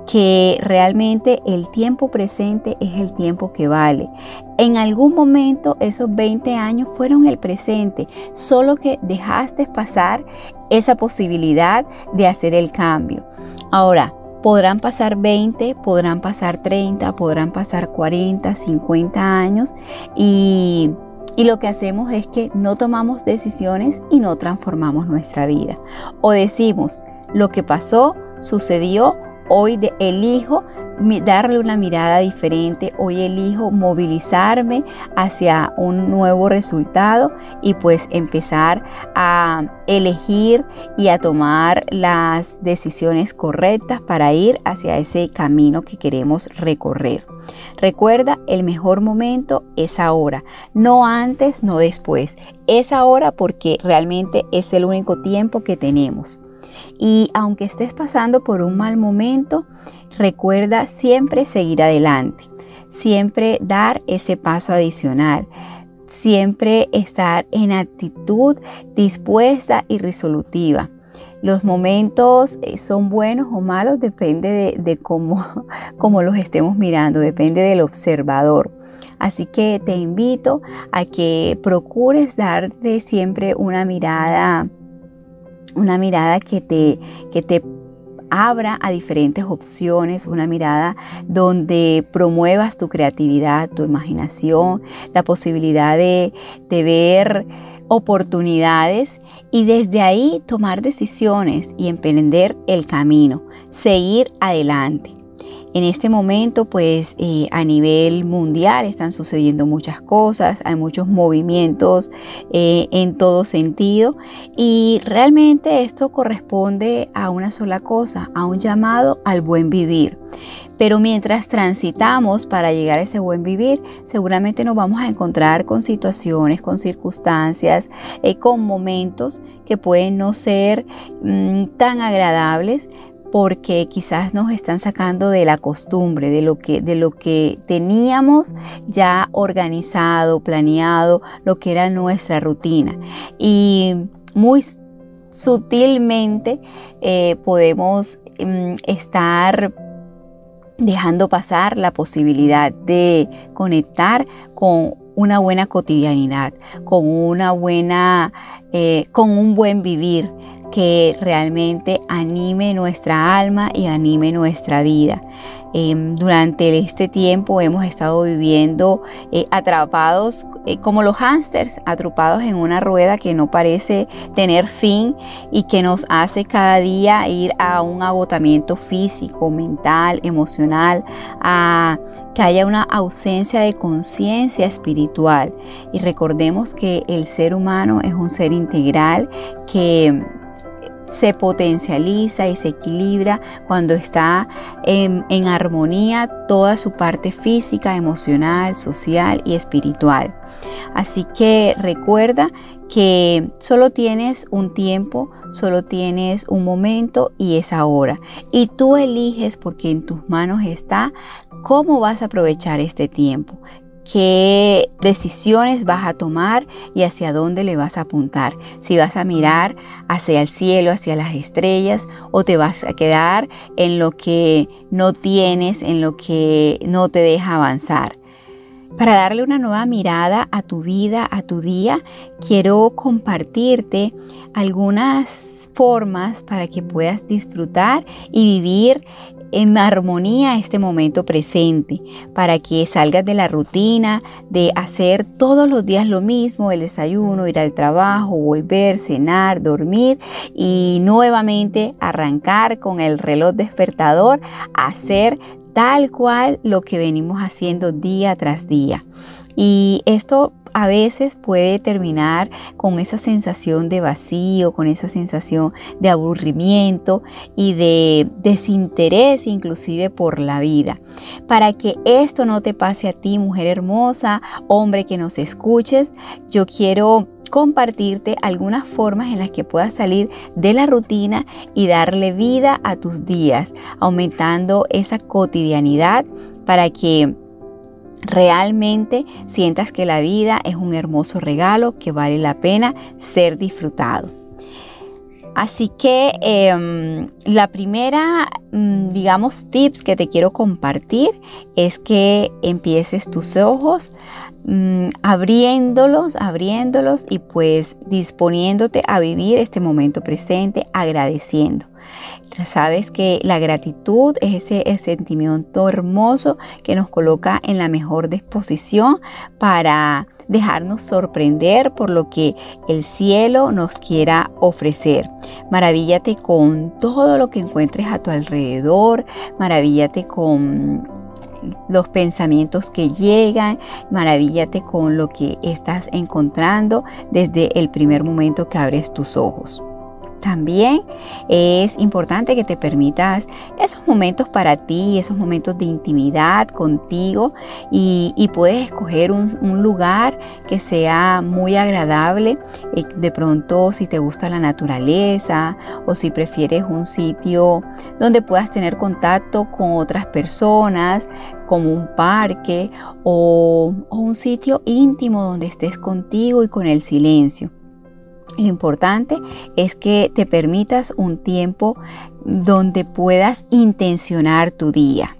que 0.06 0.58
realmente 0.62 1.42
el 1.46 1.72
tiempo 1.72 2.12
presente 2.12 2.76
es 2.82 2.96
el 2.96 3.14
tiempo 3.14 3.54
que 3.54 3.70
vale. 3.70 4.10
En 4.58 4.76
algún 4.76 5.16
momento 5.16 5.78
esos 5.80 6.14
20 6.14 6.54
años 6.54 6.90
fueron 6.98 7.28
el 7.28 7.38
presente, 7.38 8.10
solo 8.34 8.76
que 8.76 9.00
dejaste 9.04 9.68
pasar 9.68 10.26
esa 10.70 10.96
posibilidad 10.96 11.86
de 12.12 12.28
hacer 12.28 12.54
el 12.54 12.74
cambio. 12.74 13.24
Ahora, 13.78 14.14
podrán 14.42 14.80
pasar 14.80 15.18
20, 15.18 15.76
podrán 15.76 16.22
pasar 16.22 16.64
30, 16.64 17.14
podrán 17.18 17.52
pasar 17.52 17.90
40, 17.90 18.56
50 18.56 19.20
años 19.20 19.76
y, 20.16 20.92
y, 21.36 21.44
lo 21.44 21.60
que 21.60 21.68
hacemos 21.68 22.10
es 22.14 22.26
que 22.28 22.50
no 22.54 22.78
tomamos 22.78 23.26
decisiones 23.26 24.02
y 24.10 24.22
no 24.22 24.38
transformamos 24.38 25.08
nuestra 25.08 25.46
vida. 25.46 25.78
O 26.22 26.32
decimos, 26.32 26.98
lo 27.34 27.50
que 27.50 27.64
pasó, 27.64 28.16
sucedió, 28.40 29.18
hoy 29.50 29.78
elijo 30.00 30.64
darle 31.24 31.60
una 31.60 31.78
mirada 31.78 32.20
diferente. 32.20 32.94
Hoy 32.98 33.22
elijo 33.22 33.72
movilizarme 33.72 34.84
hacia 35.16 35.74
un 35.78 36.10
nuevo 36.10 36.50
resultado 36.50 37.32
y 37.62 37.74
pues 37.74 38.08
empezar 38.12 38.84
a 39.16 39.64
elegir 39.88 40.66
y 40.98 41.10
a 41.10 41.20
tomar 41.20 41.86
las 41.90 42.58
decisiones 42.62 43.34
correctas 43.34 44.02
para 44.02 44.34
ir 44.34 44.60
hacia 44.66 44.98
ese 44.98 45.30
camino 45.30 45.82
que 45.82 45.98
queremos 45.98 46.50
recorrer. 46.56 47.26
Recuerda, 47.78 48.40
el 48.48 48.64
mejor 48.64 49.02
momento 49.02 49.64
es 49.76 50.00
ahora, 50.00 50.44
no 50.74 51.06
antes, 51.06 51.64
no 51.64 51.78
después. 51.78 52.36
Es 52.68 52.92
ahora 52.92 53.32
porque 53.32 53.78
realmente 53.84 54.46
es 54.52 54.74
el 54.74 54.86
único 54.86 55.22
tiempo 55.22 55.64
que 55.64 55.78
tenemos. 55.78 56.40
Y 56.98 57.30
aunque 57.34 57.66
estés 57.66 57.94
pasando 57.94 58.44
por 58.44 58.62
un 58.62 58.78
mal 58.78 58.98
momento, 58.98 59.66
Recuerda 60.18 60.88
siempre 60.88 61.46
seguir 61.46 61.84
adelante, 61.84 62.46
siempre 62.92 63.58
dar 63.62 64.02
ese 64.08 64.38
paso 64.38 64.72
adicional, 64.72 65.46
siempre 66.08 66.88
estar 66.94 67.46
en 67.52 67.74
actitud 67.74 68.56
dispuesta 68.96 69.84
y 69.90 69.98
resolutiva. 69.98 70.90
Los 71.42 71.66
momentos 71.66 72.58
eh, 72.62 72.78
son 72.78 73.10
buenos 73.10 73.48
o 73.52 73.60
malos, 73.60 74.00
depende 74.00 74.76
de, 74.80 74.98
cómo, 74.98 75.46
cómo 75.98 76.22
los 76.22 76.38
estemos 76.38 76.78
mirando, 76.78 77.20
depende 77.20 77.62
del 77.62 77.82
observador. 77.82 78.72
Así 79.20 79.46
que 79.46 79.82
te 79.86 79.98
invito 79.98 80.62
a 80.94 81.06
que 81.06 81.60
procures 81.62 82.38
darte 82.38 83.02
siempre 83.02 83.54
una 83.54 83.84
mirada, 83.84 84.68
una 85.76 85.98
mirada 85.98 86.40
que 86.40 86.62
te, 86.62 87.00
que 87.32 87.42
te 87.42 87.62
abra 88.30 88.78
a 88.82 88.92
diferentes 88.92 89.46
opciones, 89.46 90.28
una 90.28 90.48
mirada 90.48 90.96
donde 91.28 92.06
promuevas 92.12 92.78
tu 92.78 92.90
creatividad, 92.90 93.70
tu 93.70 93.84
imaginación, 93.84 94.82
la 95.14 95.24
posibilidad 95.24 95.98
de, 95.98 96.34
ver 96.70 97.46
oportunidades 97.88 99.22
y 99.52 99.66
desde 99.66 100.02
ahí 100.02 100.42
tomar 100.48 100.82
decisiones 100.82 101.70
y 101.78 101.88
emprender 101.88 102.58
el 102.68 102.88
camino, 102.88 103.44
seguir 103.72 104.32
adelante. 104.40 105.15
En 105.76 105.84
este 105.84 106.08
momento, 106.08 106.64
pues 106.64 107.16
eh, 107.18 107.50
a 107.52 107.66
nivel 107.66 108.24
mundial 108.24 108.86
están 108.86 109.12
sucediendo 109.12 109.66
muchas 109.66 110.00
cosas, 110.00 110.62
hay 110.64 110.78
muchos 110.78 111.06
movimientos 111.06 112.12
eh, 112.54 112.88
en 112.92 113.18
todo 113.18 113.44
sentido 113.44 114.16
y 114.56 115.02
realmente 115.04 115.84
esto 115.84 116.14
corresponde 116.14 117.10
a 117.14 117.30
una 117.30 117.52
sola 117.52 117.82
cosa, 117.82 118.32
a 118.34 118.46
un 118.46 118.62
llamado 118.62 119.20
al 119.26 119.42
buen 119.42 119.70
vivir. 119.70 120.18
Pero 120.78 121.00
mientras 121.02 121.50
transitamos 121.50 122.46
para 122.46 122.72
llegar 122.72 123.00
a 123.00 123.02
ese 123.02 123.20
buen 123.20 123.44
vivir, 123.44 123.82
seguramente 124.06 124.64
nos 124.64 124.78
vamos 124.78 125.02
a 125.02 125.10
encontrar 125.10 125.66
con 125.66 125.82
situaciones, 125.82 126.62
con 126.62 126.80
circunstancias, 126.80 127.90
eh, 128.24 128.38
con 128.38 128.62
momentos 128.62 129.42
que 129.66 129.76
pueden 129.76 130.18
no 130.18 130.34
ser 130.34 130.86
mm, 131.22 131.66
tan 131.78 132.00
agradables, 132.00 132.88
porque 133.36 133.90
quizás 133.90 134.34
nos 134.34 134.50
están 134.50 134.80
sacando 134.80 135.30
de 135.30 135.44
la 135.44 135.58
costumbre, 135.58 136.30
de 136.30 136.42
lo 136.42 136.58
que, 136.58 136.80
de 136.80 136.96
lo 136.96 137.12
que 137.12 137.60
teníamos 137.68 138.56
ya 138.88 139.28
organizado, 139.34 140.40
planeado, 140.40 141.22
lo 141.44 141.60
que 141.60 141.74
era 141.74 141.90
nuestra 141.90 142.40
rutina. 142.40 142.98
Y 143.38 143.94
muy 144.36 144.64
sutilmente 145.32 146.62
eh, 147.02 147.36
podemos 147.44 148.18
mm, 148.40 148.76
estar 148.88 149.74
dejando 150.78 151.28
pasar 151.28 151.76
la 151.76 151.92
posibilidad 151.92 152.72
de 152.72 153.28
conectar 153.54 154.26
con 154.54 154.94
una 155.16 155.40
buena 155.40 155.66
cotidianidad, 155.66 156.54
con 156.86 157.06
una 157.06 157.52
buena, 157.52 158.32
eh, 158.72 159.08
con 159.12 159.32
un 159.32 159.56
buen 159.56 159.82
vivir, 159.82 160.32
que 160.76 161.18
realmente 161.22 162.02
anime 162.10 162.74
nuestra 162.74 163.40
alma 163.40 163.72
y 163.74 163.86
anime 163.86 164.34
nuestra 164.34 164.82
vida. 164.84 165.22
Em, 165.72 166.18
durante 166.18 166.78
este 166.80 167.08
tiempo 167.08 167.62
hemos 167.62 167.86
estado 167.86 168.24
viviendo 168.24 169.02
eh, 169.32 169.46
atrapados 169.52 170.46
eh, 170.66 170.78
como 170.80 171.02
los 171.02 171.16
hámsters, 171.16 171.80
atrapados 171.86 172.44
en 172.44 172.56
una 172.56 172.82
rueda 172.82 173.18
que 173.18 173.34
no 173.34 173.50
parece 173.50 174.10
tener 174.36 174.68
fin 174.68 175.16
y 175.50 175.64
que 175.64 175.82
nos 175.82 176.06
hace 176.10 176.44
cada 176.44 176.82
día 176.82 177.26
ir 177.30 177.54
a 177.58 177.82
un 177.82 178.04
agotamiento 178.04 178.76
físico, 178.76 179.50
mental, 179.50 180.20
emocional, 180.24 181.06
a 181.40 181.98
que 182.34 182.42
haya 182.42 182.66
una 182.66 182.84
ausencia 182.84 183.62
de 183.62 183.76
conciencia 183.76 184.66
espiritual. 184.66 185.54
Y 185.94 186.00
recordemos 186.00 186.76
que 186.76 187.06
el 187.08 187.28
ser 187.28 187.56
humano 187.56 188.02
es 188.04 188.14
un 188.14 188.30
ser 188.30 188.52
integral 188.52 189.30
que 189.68 190.22
se 191.12 191.34
potencializa 191.34 192.48
y 192.48 192.56
se 192.56 192.70
equilibra 192.70 193.42
cuando 193.68 193.94
está 193.94 194.48
en, 194.84 195.24
armonía 195.46 196.30
toda 196.48 196.78
su 196.78 196.92
parte 196.92 197.32
física, 197.32 197.96
emocional, 197.96 198.76
social 198.76 199.42
y 199.46 199.56
espiritual. 199.56 200.34
Así 200.94 201.26
que 201.36 201.76
recuerda 201.78 202.50
que 202.90 203.50
solo 203.60 203.90
tienes 203.90 204.46
un 204.52 204.74
tiempo, 204.74 205.30
solo 205.52 205.84
tienes 205.84 206.46
un 206.48 206.64
momento 206.64 207.32
y 207.38 207.58
es 207.58 207.74
ahora. 207.74 208.20
Y 208.52 208.68
tú 208.68 208.96
eliges 208.96 209.58
porque 209.58 209.92
en 209.92 210.06
tus 210.06 210.28
manos 210.30 210.62
está 210.66 211.12
cómo 211.64 212.00
vas 212.00 212.22
a 212.22 212.26
aprovechar 212.26 212.80
este 212.80 213.08
tiempo 213.08 213.60
qué 214.10 214.90
decisiones 215.02 215.84
vas 215.84 216.06
a 216.08 216.14
tomar 216.14 216.68
y 216.94 217.04
hacia 217.04 217.34
dónde 217.34 217.64
le 217.64 217.76
vas 217.76 217.98
a 217.98 218.02
apuntar. 218.02 218.54
Si 218.82 218.98
vas 218.98 219.18
a 219.18 219.24
mirar 219.24 219.76
hacia 220.08 220.42
el 220.42 220.48
cielo, 220.48 220.92
hacia 220.92 221.16
las 221.16 221.36
estrellas, 221.36 222.08
o 222.32 222.44
te 222.44 222.58
vas 222.58 222.84
a 222.84 222.94
quedar 222.94 223.50
en 223.76 224.00
lo 224.00 224.12
que 224.12 224.68
no 224.92 225.14
tienes, 225.14 225.82
en 225.82 226.02
lo 226.02 226.16
que 226.16 226.80
no 226.86 227.10
te 227.10 227.20
deja 227.20 227.56
avanzar. 227.56 228.18
para 228.98 229.16
darle 229.16 229.44
una 229.44 229.60
nueva 229.60 229.86
mirada 229.86 230.48
a 230.52 230.62
tu 230.62 230.82
vida, 230.82 231.28
a 231.30 231.42
tu 231.42 231.60
día, 231.60 232.00
quiero 232.40 232.94
compartirte 232.96 234.14
algunas 234.54 235.56
formas 235.76 236.42
para 236.44 236.68
que 236.68 236.82
puedas 236.82 237.28
disfrutar 237.28 238.06
y 238.32 238.62
vivir 238.62 239.06
en 239.52 239.78
armonía 239.78 240.58
este 240.58 240.80
momento 240.80 241.26
presente, 241.26 242.02
para 242.34 242.60
que 242.60 242.86
salgas 242.88 243.26
de 243.26 243.34
la 243.34 243.48
rutina 243.48 244.22
de 244.50 244.72
hacer 244.76 245.26
todos 245.38 245.70
los 245.70 245.86
días 245.86 246.08
lo 246.08 246.22
mismo, 246.22 246.72
el 246.72 246.82
desayuno, 246.82 247.48
ir 247.48 247.60
al 247.60 247.74
trabajo, 247.74 248.36
volver, 248.36 248.98
cenar, 248.98 249.62
dormir 249.62 250.20
y 250.54 251.00
nuevamente 251.02 251.96
arrancar 252.00 252.80
con 252.80 253.00
el 253.00 253.20
reloj 253.20 253.54
despertador 253.54 254.40
hacer 254.74 255.40
tal 255.74 256.10
cual 256.10 256.60
lo 256.64 256.82
que 256.82 256.98
venimos 256.98 257.40
haciendo 257.40 257.92
día 257.92 258.36
tras 258.38 258.68
día. 258.68 259.04
Y 259.56 260.02
esto 260.06 260.54
a 260.76 260.88
veces 260.88 261.36
puede 261.38 261.80
terminar 261.80 262.50
con 262.76 263.00
esa 263.00 263.18
sensación 263.18 263.88
de 263.88 264.02
vacío, 264.02 264.74
con 264.74 264.88
esa 264.88 265.08
sensación 265.08 265.74
de 266.02 266.10
aburrimiento 266.10 267.24
y 267.56 267.74
de 267.74 268.28
desinterés 268.44 269.48
inclusive 269.48 270.10
por 270.10 270.38
la 270.38 270.60
vida. 270.60 271.00
Para 271.48 271.72
que 271.72 271.96
esto 272.04 272.46
no 272.46 272.60
te 272.60 272.74
pase 272.74 273.08
a 273.08 273.14
ti, 273.14 273.40
mujer 273.40 273.68
hermosa, 273.68 274.42
hombre 274.68 275.06
que 275.06 275.18
nos 275.18 275.38
escuches, 275.38 276.12
yo 276.50 276.66
quiero 276.66 277.30
compartirte 277.50 278.36
algunas 278.42 278.86
formas 278.86 279.32
en 279.32 279.40
las 279.40 279.52
que 279.52 279.64
puedas 279.64 279.94
salir 279.94 280.30
de 280.58 280.74
la 280.74 280.88
rutina 280.88 281.46
y 281.74 281.88
darle 281.88 282.34
vida 282.34 282.82
a 282.84 282.98
tus 282.98 283.26
días, 283.26 283.74
aumentando 284.02 284.86
esa 284.90 285.20
cotidianidad 285.20 286.26
para 286.66 286.90
que 286.90 287.34
realmente 288.28 289.26
sientas 289.48 289.92
que 289.92 290.06
la 290.06 290.22
vida 290.22 290.60
es 290.64 290.76
un 290.76 290.94
hermoso 290.94 291.40
regalo 291.40 291.98
que 291.98 292.12
vale 292.12 292.38
la 292.38 292.56
pena 292.56 292.94
ser 293.18 293.58
disfrutado. 293.58 294.30
Así 295.56 295.90
que 295.98 296.34
em, 296.42 297.30
la 297.46 297.68
primera, 297.70 298.50
mm, 298.74 299.14
digamos, 299.14 299.66
tips 299.72 300.04
que 300.04 300.18
te 300.18 300.28
quiero 300.28 300.52
compartir 300.52 301.30
es 301.78 301.98
que 301.98 302.52
empieces 302.62 303.32
tus 303.32 303.56
ojos 303.56 304.12
Mm, 304.68 305.10
abriéndolos, 305.22 306.36
abriéndolos 306.36 307.28
y 307.30 307.38
pues 307.38 307.96
disponiéndote 308.08 309.04
a 309.08 309.20
vivir 309.20 309.60
este 309.60 309.80
momento 309.80 310.22
presente 310.22 310.88
agradeciendo. 310.92 311.86
Sabes 312.66 313.12
que 313.12 313.40
la 313.44 313.60
gratitud 313.60 314.36
es 314.42 314.64
ese 314.72 314.98
sentimiento 314.98 315.88
hermoso 315.88 316.58
que 316.84 316.96
nos 316.96 317.10
coloca 317.10 317.60
en 317.64 317.78
la 317.78 317.90
mejor 317.90 318.28
disposición 318.28 319.20
para 319.60 320.28
dejarnos 320.48 321.04
sorprender 321.04 321.92
por 321.92 322.10
lo 322.10 322.30
que 322.32 322.56
el 322.88 323.04
cielo 323.04 323.72
nos 323.72 324.00
quiera 324.00 324.50
ofrecer. 324.60 325.30
Maravíllate 325.70 326.36
con 326.38 326.92
todo 327.00 327.38
lo 327.38 327.52
que 327.52 327.60
encuentres 327.60 328.08
a 328.08 328.20
tu 328.20 328.32
alrededor, 328.32 329.26
maravíllate 329.60 330.26
con 330.26 331.08
los 331.88 332.10
pensamientos 332.10 332.90
que 332.90 333.10
llegan, 333.10 333.80
maravíllate 334.12 334.82
con 334.82 335.18
lo 335.18 335.30
que 335.30 335.58
estás 335.62 336.08
encontrando 336.12 337.04
desde 337.32 337.78
el 337.80 337.90
primer 337.90 338.24
momento 338.24 338.70
que 338.70 338.78
abres 338.78 339.14
tus 339.14 339.38
ojos. 339.38 339.82
También 340.46 341.02
es 341.50 341.98
importante 341.98 342.56
que 342.56 342.64
te 342.64 342.78
permitas 342.78 343.48
esos 343.80 344.08
momentos 344.08 344.48
para 344.48 344.76
ti, 344.76 345.18
esos 345.18 345.36
momentos 345.36 345.76
de 345.80 345.86
intimidad 345.86 346.68
contigo 346.68 347.56
y, 347.90 348.48
puedes 348.54 348.86
escoger 348.86 349.32
un, 349.32 349.82
lugar 349.82 350.38
que 350.68 350.80
sea 350.80 351.42
muy 351.42 351.76
agradable. 351.76 352.60
Eh, 352.96 353.04
de 353.16 353.32
pronto 353.32 353.92
si 353.92 354.06
te 354.06 354.20
gusta 354.20 354.48
la 354.48 354.60
naturaleza 354.60 355.76
o 356.06 356.14
si 356.14 356.30
prefieres 356.30 356.84
un 356.88 357.08
sitio 357.08 357.82
donde 358.20 358.44
puedas 358.44 358.70
tener 358.70 358.98
contacto 358.98 359.68
con 359.72 359.94
otras 359.94 360.28
personas, 360.28 361.28
como 361.66 361.92
un 361.92 362.08
parque 362.16 362.92
o 363.24 363.96
un 364.12 364.36
sitio 364.36 364.84
íntimo 364.86 365.44
donde 365.44 365.66
estés 365.66 365.98
contigo 365.98 366.64
y 366.64 366.68
con 366.68 366.86
el 366.86 367.02
silencio. 367.02 367.72
Lo 368.58 368.68
importante 368.68 369.38
es 369.76 369.96
que 369.96 370.32
te 370.34 370.46
permitas 370.46 371.14
un 371.18 371.38
tiempo 371.38 371.98
donde 372.44 373.06
puedas 373.06 373.66
intencionar 373.70 374.72
tu 374.72 374.92
día. 374.92 375.36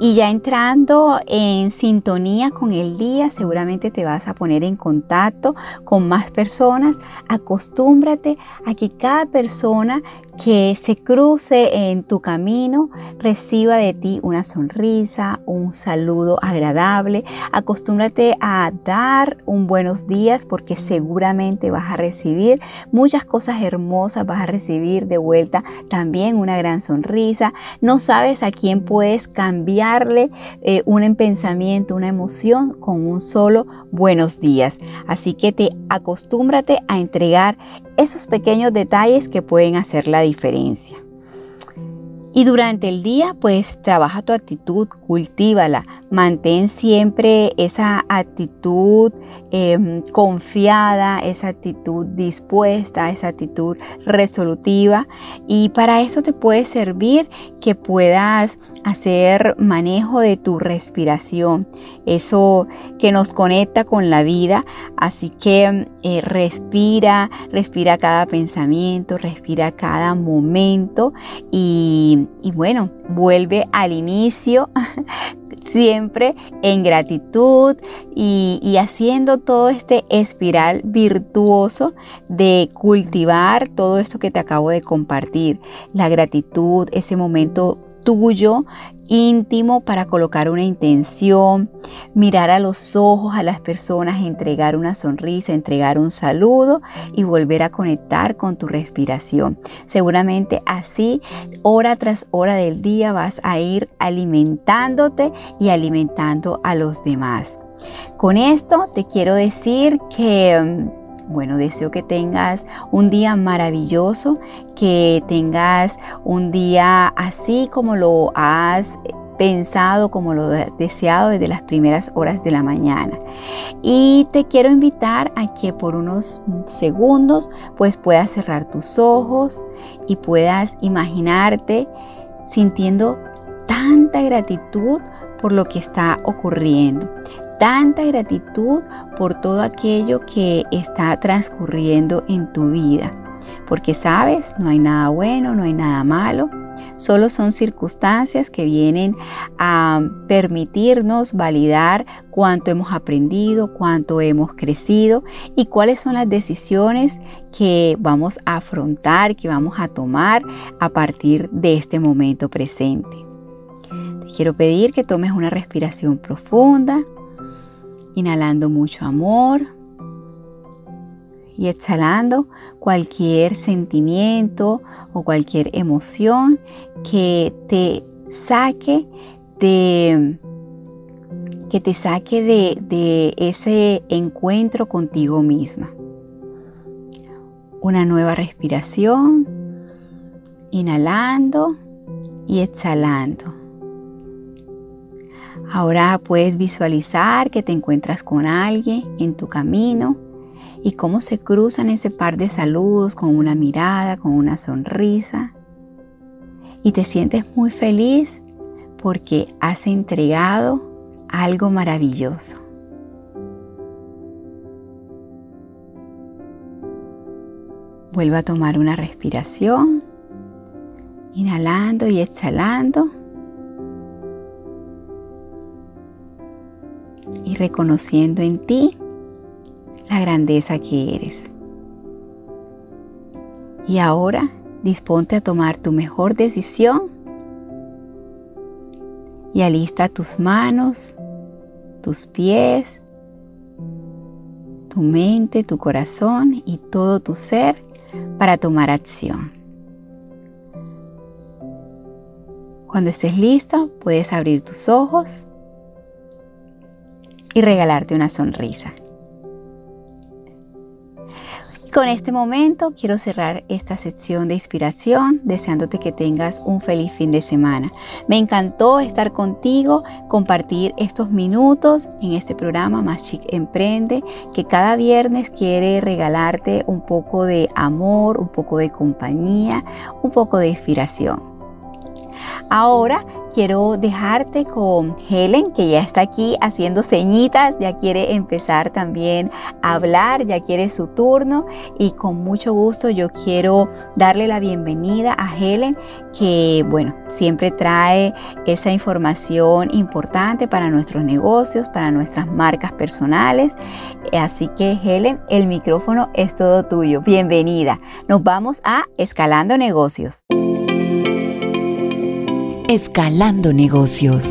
Y 0.00 0.14
ya 0.14 0.28
entrando 0.28 1.20
en 1.26 1.70
sintonía 1.70 2.50
con 2.50 2.72
el 2.72 2.98
día, 2.98 3.30
seguramente 3.30 3.92
te 3.92 4.04
vas 4.04 4.26
a 4.26 4.34
poner 4.34 4.64
en 4.64 4.76
contacto 4.76 5.54
con 5.84 6.08
más 6.08 6.30
personas. 6.32 6.98
Acostúmbrate 7.28 8.36
a 8.66 8.74
que 8.74 8.90
cada 8.90 9.26
persona 9.26 10.02
que 10.42 10.76
se 10.82 10.96
cruce 10.96 11.90
en 11.90 12.02
tu 12.02 12.20
camino 12.20 12.90
reciba 13.18 13.76
de 13.76 13.94
ti 13.94 14.20
una 14.22 14.44
sonrisa, 14.44 15.40
un 15.46 15.74
saludo 15.74 16.38
agradable. 16.42 17.24
Acostúmbrate 17.52 18.36
a 18.40 18.72
dar 18.84 19.38
un 19.46 19.66
buenos 19.66 20.06
días 20.06 20.44
porque 20.44 20.76
seguramente 20.76 21.70
vas 21.70 21.90
a 21.90 21.96
recibir 21.96 22.60
muchas 22.92 23.24
cosas 23.24 23.62
hermosas, 23.62 24.26
vas 24.26 24.42
a 24.42 24.46
recibir 24.46 25.06
de 25.06 25.18
vuelta 25.18 25.64
también 25.88 26.36
una 26.36 26.58
gran 26.58 26.80
sonrisa. 26.80 27.54
No 27.80 28.00
sabes 28.00 28.42
a 28.42 28.50
quién 28.50 28.84
puedes 28.84 29.28
cambiarle 29.28 30.30
eh, 30.62 30.82
un 30.84 31.14
pensamiento, 31.14 31.94
una 31.94 32.08
emoción 32.08 32.72
con 32.80 33.06
un 33.06 33.20
solo 33.20 33.66
buenos 33.90 34.40
días. 34.40 34.78
Así 35.06 35.34
que 35.34 35.52
te 35.52 35.70
acostúmbrate 35.88 36.80
a 36.88 36.98
entregar 36.98 37.56
esos 37.96 38.26
pequeños 38.26 38.72
detalles 38.72 39.28
que 39.28 39.42
pueden 39.42 39.76
hacer 39.76 40.06
la 40.06 40.20
diferencia. 40.22 40.96
Y 42.36 42.44
durante 42.44 42.88
el 42.88 43.04
día, 43.04 43.36
pues 43.40 43.80
trabaja 43.82 44.22
tu 44.22 44.32
actitud, 44.32 44.88
cultívala, 45.06 45.86
mantén 46.10 46.68
siempre 46.68 47.52
esa 47.56 48.04
actitud 48.08 49.12
em, 49.56 50.02
confiada, 50.10 51.20
esa 51.20 51.46
actitud 51.46 52.06
dispuesta, 52.06 53.10
esa 53.10 53.28
actitud 53.28 53.76
resolutiva. 54.04 55.06
Y 55.46 55.68
para 55.68 56.00
eso 56.00 56.22
te 56.22 56.32
puede 56.32 56.66
servir 56.66 57.30
que 57.60 57.76
puedas 57.76 58.58
hacer 58.82 59.54
manejo 59.56 60.18
de 60.18 60.36
tu 60.36 60.58
respiración, 60.58 61.68
eso 62.04 62.66
que 62.98 63.12
nos 63.12 63.32
conecta 63.32 63.84
con 63.84 64.10
la 64.10 64.24
vida. 64.24 64.64
Así 64.96 65.30
que 65.30 65.86
eh, 66.02 66.20
respira, 66.20 67.30
respira 67.52 67.96
cada 67.96 68.26
pensamiento, 68.26 69.18
respira 69.18 69.70
cada 69.70 70.16
momento 70.16 71.12
y, 71.52 72.26
bueno, 72.54 72.90
vuelve 73.08 73.68
al 73.70 73.92
inicio 73.92 74.68
siempre 75.72 76.34
en 76.62 76.82
gratitud 76.82 77.76
y, 78.14 78.76
haciendo 78.78 79.38
todo 79.38 79.68
este 79.68 80.04
espiral 80.08 80.82
virtuoso 80.84 81.94
de 82.28 82.68
cultivar 82.72 83.68
todo 83.68 83.98
esto 83.98 84.18
que 84.18 84.30
te 84.30 84.38
acabo 84.38 84.70
de 84.70 84.82
compartir. 84.82 85.60
La 85.92 86.08
gratitud, 86.08 86.88
ese 86.92 87.16
momento 87.16 87.78
tuyo 88.04 88.64
íntimo 89.06 89.80
para 89.80 90.06
colocar 90.06 90.48
una 90.50 90.62
intención, 90.62 91.70
mirar 92.14 92.50
a 92.50 92.58
los 92.58 92.96
ojos 92.96 93.34
a 93.34 93.42
las 93.42 93.60
personas, 93.60 94.24
entregar 94.24 94.76
una 94.76 94.94
sonrisa, 94.94 95.52
entregar 95.52 95.98
un 95.98 96.10
saludo 96.10 96.80
y 97.14 97.24
volver 97.24 97.62
a 97.62 97.70
conectar 97.70 98.36
con 98.36 98.56
tu 98.56 98.66
respiración. 98.66 99.58
Seguramente 99.86 100.62
así, 100.66 101.20
hora 101.62 101.96
tras 101.96 102.26
hora 102.30 102.54
del 102.54 102.82
día, 102.82 103.12
vas 103.12 103.40
a 103.42 103.58
ir 103.58 103.88
alimentándote 103.98 105.32
y 105.60 105.68
alimentando 105.68 106.60
a 106.64 106.74
los 106.74 107.04
demás. 107.04 107.58
Con 108.16 108.36
esto 108.36 108.86
te 108.94 109.04
quiero 109.04 109.34
decir 109.34 109.98
que 110.16 110.88
bueno, 111.26 111.56
deseo 111.56 111.90
que 111.90 112.02
tengas 112.02 112.64
un 112.90 113.10
día 113.10 113.36
maravilloso, 113.36 114.38
que 114.76 115.22
tengas 115.28 115.96
un 116.24 116.50
día 116.50 117.08
así 117.08 117.68
como 117.72 117.96
lo 117.96 118.32
has 118.34 118.98
pensado, 119.36 120.10
como 120.10 120.34
lo 120.34 120.48
deseado 120.48 121.30
desde 121.30 121.48
las 121.48 121.62
primeras 121.62 122.10
horas 122.14 122.42
de 122.44 122.50
la 122.50 122.62
mañana. 122.62 123.18
Y 123.82 124.28
te 124.32 124.44
quiero 124.44 124.70
invitar 124.70 125.32
a 125.36 125.54
que 125.54 125.72
por 125.72 125.94
unos 125.94 126.40
segundos 126.66 127.50
pues 127.76 127.96
puedas 127.96 128.30
cerrar 128.30 128.70
tus 128.70 128.98
ojos 128.98 129.62
y 130.06 130.16
puedas 130.16 130.76
imaginarte 130.80 131.88
sintiendo 132.50 133.18
tanta 133.66 134.22
gratitud 134.22 135.00
por 135.40 135.52
lo 135.52 135.64
que 135.64 135.78
está 135.78 136.20
ocurriendo, 136.24 137.08
tanta 137.58 138.04
gratitud 138.04 138.82
por 139.16 139.34
todo 139.40 139.62
aquello 139.62 140.20
que 140.26 140.64
está 140.70 141.18
transcurriendo 141.20 142.24
en 142.28 142.52
tu 142.52 142.70
vida. 142.70 143.12
Porque 143.66 143.94
sabes, 143.94 144.54
no 144.58 144.68
hay 144.68 144.78
nada 144.78 145.08
bueno, 145.08 145.54
no 145.54 145.62
hay 145.64 145.72
nada 145.72 146.02
malo, 146.04 146.48
solo 146.96 147.30
son 147.30 147.52
circunstancias 147.52 148.50
que 148.50 148.64
vienen 148.64 149.14
a 149.58 150.02
permitirnos 150.28 151.32
validar 151.32 152.06
cuánto 152.30 152.70
hemos 152.70 152.92
aprendido, 152.92 153.74
cuánto 153.74 154.20
hemos 154.20 154.54
crecido 154.54 155.24
y 155.56 155.66
cuáles 155.66 156.00
son 156.00 156.14
las 156.14 156.28
decisiones 156.28 157.18
que 157.56 157.96
vamos 157.98 158.38
a 158.44 158.56
afrontar, 158.56 159.36
que 159.36 159.48
vamos 159.48 159.74
a 159.78 159.88
tomar 159.88 160.42
a 160.80 160.88
partir 160.88 161.48
de 161.50 161.76
este 161.76 162.00
momento 162.00 162.48
presente. 162.48 163.16
Te 164.20 164.32
quiero 164.34 164.54
pedir 164.54 164.92
que 164.92 165.04
tomes 165.04 165.32
una 165.32 165.50
respiración 165.50 166.18
profunda, 166.18 167.02
inhalando 168.14 168.70
mucho 168.70 169.04
amor 169.04 169.62
y 171.56 171.68
exhalando 171.68 172.48
cualquier 172.78 173.56
sentimiento 173.56 174.82
o 175.12 175.22
cualquier 175.22 175.70
emoción 175.72 176.58
que 177.08 177.52
te 177.68 178.04
saque 178.32 179.06
de 179.60 180.38
que 181.70 181.80
te 181.80 181.94
saque 181.94 182.42
de, 182.42 182.78
de 182.80 183.34
ese 183.36 184.04
encuentro 184.08 184.86
contigo 184.86 185.42
misma. 185.42 185.90
Una 187.80 188.04
nueva 188.04 188.36
respiración, 188.36 189.48
inhalando 190.70 191.76
y 192.46 192.60
exhalando. 192.60 193.63
Ahora 195.72 196.18
puedes 196.18 196.56
visualizar 196.56 197.50
que 197.50 197.62
te 197.62 197.72
encuentras 197.72 198.22
con 198.22 198.46
alguien 198.46 199.04
en 199.18 199.34
tu 199.34 199.48
camino 199.48 200.16
y 200.82 200.92
cómo 200.92 201.20
se 201.20 201.38
cruzan 201.38 201.88
ese 201.88 202.10
par 202.10 202.36
de 202.36 202.48
saludos 202.48 203.14
con 203.14 203.34
una 203.34 203.54
mirada, 203.54 204.16
con 204.16 204.32
una 204.32 204.58
sonrisa. 204.58 205.52
Y 206.82 206.92
te 206.92 207.04
sientes 207.04 207.44
muy 207.56 207.70
feliz 207.70 208.38
porque 209.02 209.48
has 209.60 209.86
entregado 209.86 210.82
algo 211.28 211.70
maravilloso. 211.70 212.62
Vuelvo 218.12 218.36
a 218.36 218.42
tomar 218.42 218.78
una 218.78 218.94
respiración, 218.94 220.04
inhalando 221.34 222.06
y 222.06 222.20
exhalando. 222.20 223.10
Y 227.44 227.56
reconociendo 227.56 228.42
en 228.42 228.58
ti 228.58 228.96
la 230.08 230.20
grandeza 230.20 230.78
que 230.78 231.14
eres. 231.16 231.50
Y 233.86 233.98
ahora 233.98 234.50
disponte 234.82 235.36
a 235.36 235.40
tomar 235.40 235.78
tu 235.78 235.92
mejor 235.92 236.34
decisión 236.36 237.10
y 239.52 239.62
alista 239.62 240.08
tus 240.08 240.38
manos, 240.38 241.16
tus 242.02 242.26
pies, 242.26 243.00
tu 244.88 245.00
mente, 245.00 245.64
tu 245.64 245.78
corazón 245.78 246.62
y 246.64 246.78
todo 246.78 247.20
tu 247.20 247.34
ser 247.34 247.82
para 248.38 248.58
tomar 248.58 248.90
acción. 248.90 249.52
Cuando 252.86 253.10
estés 253.10 253.36
listo, 253.36 253.90
puedes 254.00 254.32
abrir 254.32 254.62
tus 254.62 254.88
ojos 254.88 255.44
y 257.54 257.62
regalarte 257.62 258.14
una 258.14 258.28
sonrisa 258.28 258.92
con 261.94 262.08
este 262.08 262.32
momento 262.32 262.90
quiero 262.90 263.18
cerrar 263.18 263.62
esta 263.68 263.96
sección 263.96 264.48
de 264.48 264.54
inspiración 264.54 265.40
deseándote 265.44 265.98
que 265.98 266.10
tengas 266.10 266.60
un 266.66 266.80
feliz 266.80 267.12
fin 267.12 267.30
de 267.30 267.40
semana. 267.40 267.92
Me 268.26 268.36
encantó 268.36 268.98
estar 268.98 269.32
contigo, 269.32 270.02
compartir 270.26 270.92
estos 270.96 271.30
minutos 271.30 272.08
en 272.20 272.32
este 272.32 272.56
programa 272.56 273.00
Más 273.00 273.22
Chic 273.22 273.42
Emprende, 273.46 274.24
que 274.52 274.64
cada 274.64 274.96
viernes 274.96 275.50
quiere 275.50 276.00
regalarte 276.00 276.82
un 276.88 277.00
poco 277.00 277.44
de 277.44 277.70
amor, 277.76 278.40
un 278.40 278.48
poco 278.48 278.78
de 278.78 278.90
compañía, 278.90 279.84
un 280.20 280.32
poco 280.32 280.58
de 280.58 280.70
inspiración. 280.70 281.53
Ahora 282.70 283.24
quiero 283.54 283.96
dejarte 283.96 284.64
con 284.64 285.16
Helen, 285.30 285.72
que 285.72 285.88
ya 285.88 286.00
está 286.00 286.22
aquí 286.22 286.56
haciendo 286.60 287.04
ceñitas, 287.04 287.76
ya 287.78 287.96
quiere 287.96 288.34
empezar 288.34 288.90
también 288.90 289.50
a 289.80 289.94
hablar, 289.94 290.44
ya 290.46 290.60
quiere 290.60 290.90
su 290.90 291.06
turno 291.06 291.64
y 291.98 292.10
con 292.12 292.42
mucho 292.42 292.72
gusto 292.72 293.08
yo 293.10 293.30
quiero 293.30 293.88
darle 294.16 294.48
la 294.48 294.58
bienvenida 294.58 295.34
a 295.38 295.56
Helen, 295.56 295.96
que 296.36 296.84
bueno, 296.88 297.14
siempre 297.28 297.70
trae 297.70 298.34
esa 298.66 298.90
información 298.90 299.88
importante 299.94 300.66
para 300.66 300.90
nuestros 300.90 301.22
negocios, 301.22 301.88
para 301.88 302.10
nuestras 302.10 302.46
marcas 302.48 302.92
personales. 302.92 303.72
Así 304.32 304.68
que 304.76 304.98
Helen, 305.02 305.40
el 305.48 305.66
micrófono 305.66 306.28
es 306.34 306.56
todo 306.56 306.84
tuyo. 306.84 307.20
Bienvenida. 307.20 308.00
Nos 308.26 308.42
vamos 308.42 308.80
a 308.84 309.04
Escalando 309.16 309.78
Negocios. 309.78 310.42
Escalando 312.88 313.72
negocios. 313.72 314.46